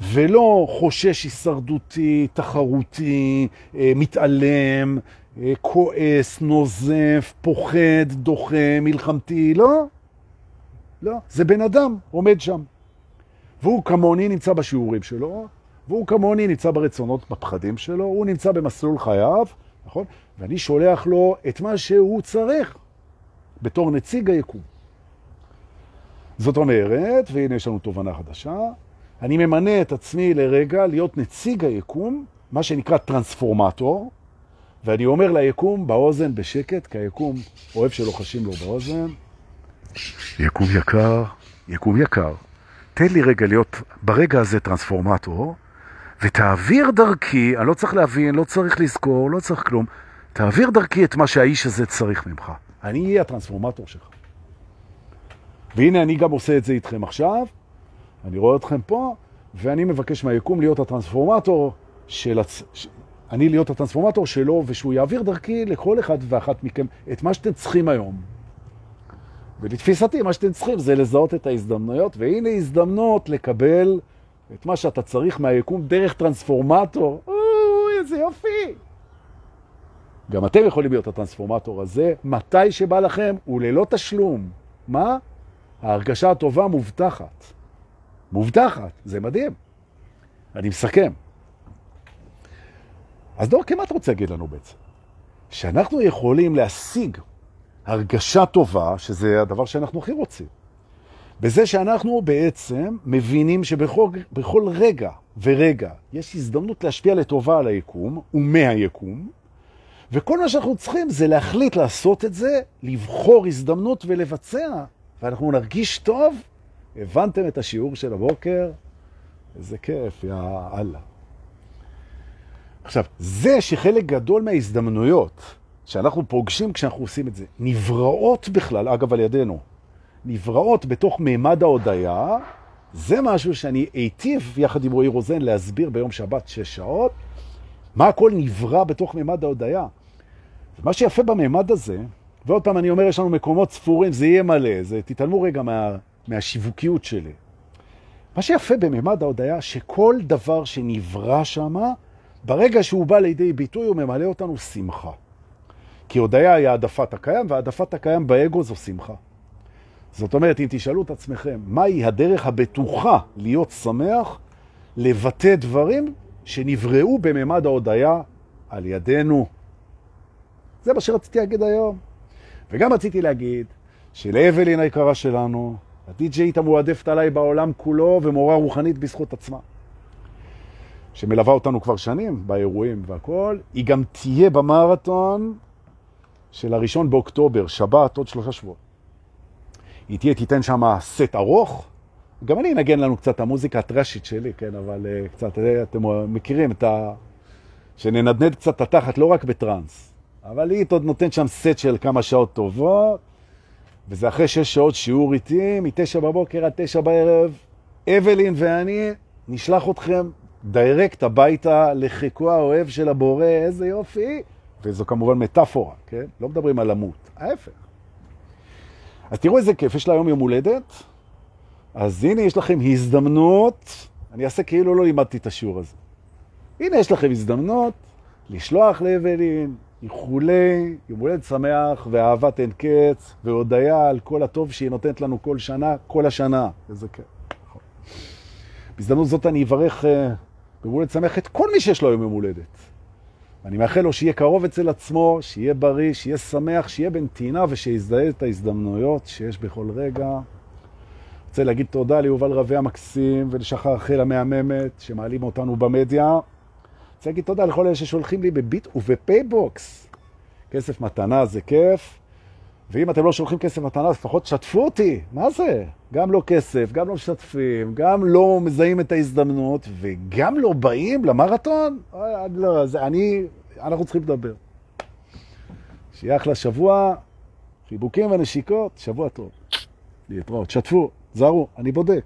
ולא 0.00 0.66
חושש 0.70 1.24
הישרדותי, 1.24 2.28
תחרותי, 2.32 3.48
אה, 3.74 3.92
מתעלם, 3.96 4.98
אה, 5.42 5.52
כועס, 5.60 6.40
נוזף, 6.40 7.34
פוחד, 7.40 8.06
דוחה, 8.12 8.80
מלחמתי, 8.80 9.54
לא. 9.54 9.84
לא, 11.02 11.16
זה 11.30 11.44
בן 11.44 11.60
אדם 11.60 11.96
עומד 12.10 12.40
שם. 12.40 12.62
והוא 13.62 13.84
כמוני 13.84 14.28
נמצא 14.28 14.52
בשיעורים 14.52 15.02
שלו, 15.02 15.46
והוא 15.88 16.06
כמוני 16.06 16.46
נמצא 16.46 16.70
ברצונות, 16.70 17.30
בפחדים 17.30 17.76
שלו, 17.76 18.04
הוא 18.04 18.26
נמצא 18.26 18.52
במסלול 18.52 18.98
חייו, 18.98 19.46
נכון? 19.86 20.04
ואני 20.38 20.58
שולח 20.58 21.06
לו 21.06 21.36
את 21.48 21.60
מה 21.60 21.76
שהוא 21.76 22.22
צריך 22.22 22.76
בתור 23.62 23.90
נציג 23.90 24.30
היקום. 24.30 24.60
זאת 26.38 26.56
אומרת, 26.56 27.28
והנה 27.32 27.54
יש 27.54 27.66
לנו 27.66 27.78
תובנה 27.78 28.14
חדשה, 28.14 28.58
אני 29.22 29.36
ממנה 29.36 29.80
את 29.80 29.92
עצמי 29.92 30.34
לרגע 30.34 30.86
להיות 30.86 31.16
נציג 31.16 31.64
היקום, 31.64 32.24
מה 32.52 32.62
שנקרא 32.62 32.98
טרנספורמטור, 32.98 34.10
ואני 34.84 35.06
אומר 35.06 35.32
ליקום 35.32 35.86
באוזן 35.86 36.34
בשקט, 36.34 36.86
כי 36.86 36.98
היקום 36.98 37.36
אוהב 37.76 37.90
שלוחשים 37.90 38.44
לו 38.44 38.52
באוזן, 38.52 39.06
יקום 40.38 40.66
יקר, 40.76 41.24
יקום 41.68 42.02
יקר, 42.02 42.34
תן 42.94 43.06
לי 43.06 43.22
רגע 43.22 43.46
להיות 43.46 43.82
ברגע 44.02 44.40
הזה 44.40 44.60
טרנספורמטור, 44.60 45.54
ותעביר 46.22 46.90
דרכי, 46.90 47.56
אני 47.56 47.66
לא 47.66 47.74
צריך 47.74 47.94
להבין, 47.94 48.34
לא 48.34 48.44
צריך 48.44 48.80
לזכור, 48.80 49.30
לא 49.30 49.40
צריך 49.40 49.68
כלום, 49.68 49.86
תעביר 50.32 50.70
דרכי 50.70 51.04
את 51.04 51.16
מה 51.16 51.26
שהאיש 51.26 51.66
הזה 51.66 51.86
צריך 51.86 52.26
ממך. 52.26 52.52
אני 52.84 53.04
אהיה 53.04 53.20
הטרנספורמטור 53.20 53.86
שלך. 53.86 54.08
והנה 55.76 56.02
אני 56.02 56.14
גם 56.14 56.30
עושה 56.30 56.56
את 56.56 56.64
זה 56.64 56.72
איתכם 56.72 57.04
עכשיו, 57.04 57.46
אני 58.24 58.38
רואה 58.38 58.56
אתכם 58.56 58.80
פה, 58.86 59.14
ואני 59.54 59.84
מבקש 59.84 60.24
מהיקום 60.24 60.60
להיות 60.60 60.78
הטרנספורמטור 60.78 61.72
של... 62.08 62.38
הצ... 62.38 62.62
אני 63.32 63.48
להיות 63.48 63.70
הטרנספורמטור 63.70 64.26
שלו, 64.26 64.62
ושהוא 64.66 64.92
יעביר 64.92 65.22
דרכי 65.22 65.64
לכל 65.64 66.00
אחד 66.00 66.18
ואחת 66.20 66.64
מכם 66.64 66.86
את 67.12 67.22
מה 67.22 67.34
שאתם 67.34 67.52
צריכים 67.52 67.88
היום. 67.88 68.20
ולתפיסתי, 69.60 70.22
מה 70.22 70.32
שאתם 70.32 70.52
צריכים 70.52 70.78
זה 70.78 70.94
לזהות 70.94 71.34
את 71.34 71.46
ההזדמנויות, 71.46 72.16
והנה 72.16 72.48
הזדמנות 72.48 73.28
לקבל 73.28 74.00
את 74.54 74.66
מה 74.66 74.76
שאתה 74.76 75.02
צריך 75.02 75.40
מהיקום 75.40 75.82
דרך 75.86 76.12
טרנספורמטור. 76.12 77.22
אוי, 77.26 77.98
איזה 77.98 78.18
יופי! 78.18 78.74
גם 80.30 80.46
אתם 80.46 80.60
יכולים 80.66 80.90
להיות 80.90 81.06
הטרנספורמטור 81.06 81.82
הזה, 81.82 82.14
מתי 82.24 82.72
שבא 82.72 83.00
לכם 83.00 83.36
וללא 83.48 83.86
תשלום. 83.90 84.50
מה? 84.88 85.16
ההרגשה 85.82 86.30
הטובה 86.30 86.66
מובטחת. 86.66 87.44
מובטחת, 88.32 88.92
זה 89.04 89.20
מדהים. 89.20 89.52
אני 90.56 90.68
מסכם. 90.68 91.12
אז 93.38 93.48
מה 93.74 93.82
אתה 93.82 93.94
רוצה 93.94 94.12
להגיד 94.12 94.30
לנו 94.30 94.46
בעצם? 94.46 94.76
שאנחנו 95.50 96.02
יכולים 96.02 96.56
להשיג 96.56 97.18
הרגשה 97.86 98.46
טובה, 98.46 98.98
שזה 98.98 99.42
הדבר 99.42 99.64
שאנחנו 99.64 99.98
הכי 99.98 100.12
רוצים, 100.12 100.46
בזה 101.42 101.66
שאנחנו 101.66 102.22
בעצם 102.22 102.96
מבינים 103.06 103.64
שבכל 103.64 104.68
רגע 104.68 105.10
ורגע 105.42 105.90
יש 106.12 106.34
הזדמנות 106.34 106.84
להשפיע 106.84 107.14
לטובה 107.14 107.58
על 107.58 107.66
היקום 107.66 108.20
ומהיקום, 108.34 109.30
וכל 110.12 110.40
מה 110.40 110.48
שאנחנו 110.48 110.76
צריכים 110.76 111.10
זה 111.10 111.26
להחליט 111.26 111.76
לעשות 111.76 112.24
את 112.24 112.34
זה, 112.34 112.60
לבחור 112.82 113.46
הזדמנות 113.46 114.04
ולבצע, 114.06 114.84
ואנחנו 115.22 115.52
נרגיש 115.52 115.98
טוב. 115.98 116.34
הבנתם 116.96 117.48
את 117.48 117.58
השיעור 117.58 117.96
של 117.96 118.12
הבוקר? 118.12 118.70
איזה 119.56 119.78
כיף, 119.78 120.24
יא 120.24 120.34
אללה. 120.74 121.00
עכשיו, 122.84 123.04
זה 123.18 123.60
שחלק 123.60 124.04
גדול 124.04 124.42
מההזדמנויות 124.42 125.42
שאנחנו 125.84 126.28
פוגשים 126.28 126.72
כשאנחנו 126.72 127.00
עושים 127.00 127.28
את 127.28 127.34
זה, 127.34 127.44
נבראות 127.58 128.48
בכלל, 128.48 128.88
אגב 128.88 129.12
על 129.12 129.20
ידינו, 129.20 129.71
נבראות 130.24 130.86
בתוך 130.86 131.20
מימד 131.20 131.62
ההודעה, 131.62 132.36
זה 132.92 133.22
משהו 133.22 133.54
שאני 133.54 133.86
היטיב 133.92 134.54
יחד 134.58 134.84
עם 134.84 134.92
רועי 134.92 135.08
רוזן 135.08 135.42
להסביר 135.42 135.90
ביום 135.90 136.10
שבת 136.10 136.48
שש 136.48 136.76
שעות, 136.76 137.12
מה 137.94 138.08
הכל 138.08 138.30
נברא 138.34 138.84
בתוך 138.84 139.14
מימד 139.14 139.44
ההודעה. 139.44 139.86
מה 140.84 140.92
שיפה 140.92 141.22
במימד 141.22 141.70
הזה, 141.70 141.98
ועוד 142.46 142.64
פעם 142.64 142.78
אני 142.78 142.90
אומר, 142.90 143.02
יש 143.02 143.18
לנו 143.18 143.28
מקומות 143.28 143.72
ספורים, 143.72 144.12
זה 144.12 144.26
יהיה 144.26 144.42
מלא, 144.42 144.82
זה, 144.82 145.02
תתעלמו 145.02 145.42
רגע 145.42 145.62
מה, 145.62 145.96
מהשיווקיות 146.28 147.04
שלי. 147.04 147.32
מה 148.36 148.42
שיפה 148.42 148.76
במימד 148.76 149.22
ההודעה, 149.22 149.60
שכל 149.60 150.16
דבר 150.22 150.64
שנברא 150.64 151.44
שם, 151.44 151.74
ברגע 152.44 152.82
שהוא 152.82 153.06
בא 153.06 153.18
לידי 153.18 153.52
ביטוי, 153.52 153.86
הוא 153.86 153.96
ממלא 153.96 154.24
אותנו 154.24 154.58
שמחה. 154.58 155.10
כי 156.08 156.18
הודעה 156.18 156.54
היא 156.54 156.68
העדפת 156.68 157.14
הקיים, 157.14 157.46
והעדפת 157.48 157.94
הקיים 157.94 158.26
באגו 158.26 158.62
זו 158.62 158.76
שמחה. 158.76 159.14
זאת 160.12 160.34
אומרת, 160.34 160.60
אם 160.60 160.66
תשאלו 160.70 161.02
את 161.02 161.10
עצמכם, 161.10 161.60
מהי 161.66 162.04
הדרך 162.04 162.46
הבטוחה 162.46 163.18
להיות 163.36 163.70
שמח, 163.70 164.38
לבטא 164.96 165.54
דברים 165.54 166.14
שנבראו 166.44 167.18
בממד 167.18 167.66
ההודעה 167.66 168.22
על 168.70 168.86
ידינו. 168.86 169.46
זה 170.82 170.92
מה 170.92 171.00
שרציתי 171.00 171.38
להגיד 171.38 171.62
היום. 171.62 171.98
וגם 172.70 172.92
רציתי 172.92 173.22
להגיד 173.22 173.66
שלאבלין 174.12 174.80
היקרה 174.80 175.14
שלנו, 175.14 175.76
הדי-ג'יית 176.08 176.58
המועדפת 176.58 177.08
עליי 177.08 177.30
בעולם 177.30 177.72
כולו 177.76 178.20
ומורה 178.22 178.54
רוחנית 178.54 178.98
בזכות 178.98 179.32
עצמה, 179.32 179.58
שמלווה 181.14 181.52
אותנו 181.54 181.80
כבר 181.80 181.96
שנים 181.96 182.42
באירועים 182.46 183.02
והכל, 183.06 183.58
היא 183.74 183.84
גם 183.84 184.02
תהיה 184.12 184.50
במרתון 184.50 185.54
של 186.50 186.74
הראשון 186.74 187.10
באוקטובר, 187.10 187.66
שבת, 187.66 188.16
עוד 188.16 188.28
שלושה 188.28 188.52
שבועות. 188.52 188.91
היא 190.12 190.18
תהיה, 190.18 190.34
תיתן 190.34 190.62
שם 190.62 190.82
סט 191.00 191.34
ארוך, 191.34 191.86
גם 192.44 192.60
אני 192.60 192.72
אנגן 192.72 192.98
לנו 192.98 193.16
קצת 193.16 193.40
המוזיקה 193.40 193.78
הטרשית 193.78 194.24
שלי, 194.24 194.52
כן, 194.56 194.74
אבל 194.74 195.06
אה, 195.06 195.28
קצת, 195.28 195.58
אה, 195.58 195.82
אתם 195.82 196.34
מכירים 196.34 196.70
את 196.70 196.82
ה... 196.82 197.12
שננדנד 197.96 198.54
קצת 198.54 198.76
את 198.76 198.80
התחת, 198.80 199.18
לא 199.18 199.26
רק 199.26 199.44
בטרנס, 199.44 200.12
אבל 200.44 200.70
היא 200.70 200.86
עוד 200.90 201.04
נותנת 201.04 201.32
שם 201.32 201.46
סט 201.46 201.78
של 201.78 201.96
כמה 202.00 202.22
שעות 202.22 202.52
טובות, 202.52 203.20
וזה 204.08 204.28
אחרי 204.28 204.48
שש 204.48 204.74
שעות 204.74 204.94
שיעור 204.94 205.34
איתי, 205.34 205.80
מתשע 205.80 206.20
בבוקר 206.20 206.64
עד 206.64 206.72
תשע 206.76 207.00
בערב. 207.00 207.58
אבלין 208.08 208.54
ואני 208.56 209.10
נשלח 209.48 209.88
אתכם 209.90 210.30
direct 210.64 211.22
הביתה 211.22 211.94
לחיקו 211.94 212.50
האוהב 212.50 212.88
של 212.88 213.08
הבורא, 213.08 213.44
איזה 213.44 213.86
יופי. 213.86 214.42
וזו 214.84 215.06
כמובן 215.06 215.38
מטאפורה, 215.38 215.94
כן? 216.06 216.24
לא 216.40 216.48
מדברים 216.48 216.78
על 216.78 216.90
למות, 216.90 217.30
ההפך. 217.36 217.81
אז 219.32 219.38
תראו 219.38 219.58
איזה 219.58 219.74
כיף, 219.74 219.94
יש 219.94 220.08
לה 220.08 220.14
היום 220.14 220.28
יום 220.28 220.38
הולדת, 220.38 220.92
אז 221.94 222.24
הנה 222.24 222.42
יש 222.42 222.56
לכם 222.56 222.78
הזדמנות, 222.82 224.08
אני 224.32 224.44
אעשה 224.44 224.62
כאילו 224.62 224.94
לא 224.94 225.04
לימדתי 225.04 225.36
את 225.36 225.46
השיעור 225.46 225.78
הזה. 225.78 225.94
הנה 226.80 226.96
יש 226.96 227.12
לכם 227.12 227.30
הזדמנות 227.30 227.94
לשלוח 228.50 229.02
לאבלין 229.02 229.74
איחולי, 230.02 230.96
יום 231.08 231.20
הולדת 231.20 231.44
שמח 231.44 232.06
ואהבת 232.10 232.60
אין 232.60 232.70
קץ, 232.76 233.34
והודיה 233.44 234.08
על 234.08 234.20
כל 234.20 234.42
הטוב 234.42 234.72
שהיא 234.72 234.90
נותנת 234.90 235.20
לנו 235.20 235.42
כל 235.42 235.58
שנה, 235.58 235.96
כל 236.06 236.26
השנה. 236.26 236.68
איזה 236.90 237.08
כיף. 237.08 237.24
נכון. 237.68 237.82
בהזדמנות 238.96 239.26
זאת 239.26 239.46
אני 239.46 239.62
אברך 239.64 240.04
אה, 240.04 240.28
ביום 240.82 240.94
הולדת 240.94 241.10
שמח 241.10 241.38
את 241.38 241.48
כל 241.48 241.68
מי 241.72 241.80
שיש 241.80 242.02
לו 242.02 242.08
היום 242.08 242.22
יום 242.22 242.32
הולדת. 242.32 242.91
אני 243.64 243.76
מאחל 243.76 244.00
לו 244.00 244.12
שיהיה 244.12 244.32
קרוב 244.32 244.64
אצל 244.64 244.88
עצמו, 244.88 245.38
שיהיה 245.40 245.74
בריא, 245.74 246.12
שיהיה 246.12 246.38
שמח, 246.38 246.88
שיהיה 246.88 247.10
בנתינה 247.10 247.64
ושיזדהה 247.68 248.28
את 248.28 248.42
ההזדמנויות 248.42 249.26
שיש 249.26 249.58
בכל 249.58 249.90
רגע. 249.94 250.28
רוצה 251.48 251.64
להגיד 251.64 251.86
תודה 251.90 252.20
ליובל 252.20 252.52
רבי 252.52 252.76
המקסים 252.76 253.48
ולשחר 253.50 253.98
חיל 253.98 254.20
המהממת 254.20 254.90
שמעלים 254.98 255.42
אותנו 255.42 255.76
במדיה. 255.76 256.38
רוצה 257.16 257.30
להגיד 257.30 257.44
תודה 257.44 257.64
לכל 257.64 257.86
אלה 257.86 257.94
ששולחים 257.94 258.42
לי 258.42 258.50
בביט 258.50 258.88
ובפייבוקס. 258.96 260.08
כסף 260.70 261.00
מתנה 261.00 261.46
זה 261.46 261.60
כיף, 261.60 262.18
ואם 262.90 263.10
אתם 263.10 263.24
לא 263.24 263.32
שולחים 263.32 263.58
כסף 263.58 263.82
מתנה, 263.82 264.10
לפחות 264.10 264.46
שתפו 264.46 264.84
אותי. 264.84 265.20
מה 265.32 265.50
זה? 265.50 265.84
גם 266.12 266.32
לא 266.32 266.42
כסף, 266.46 266.92
גם 266.92 267.08
לא 267.08 267.14
משתפים, 267.14 267.94
גם 267.94 268.24
לא 268.24 268.58
מזהים 268.60 269.00
את 269.00 269.12
ההזדמנות, 269.12 269.88
וגם 270.00 270.58
לא 270.58 270.72
באים 270.72 271.24
למרתון? 271.24 272.00
לא, 272.54 272.86
זה, 272.86 273.06
אני, 273.06 273.42
אנחנו 273.80 274.04
צריכים 274.04 274.22
לדבר. 274.22 274.52
שיהיה 276.12 276.36
אחלה 276.36 276.54
שבוע, 276.54 277.14
חיבוקים 277.88 278.30
ונשיקות, 278.30 278.92
שבוע 278.96 279.28
טוב. 279.28 279.50
להתראות. 280.28 280.70
שתפו, 280.70 281.10
זרו, 281.34 281.68
אני 281.78 281.92
בודק. 281.92 282.24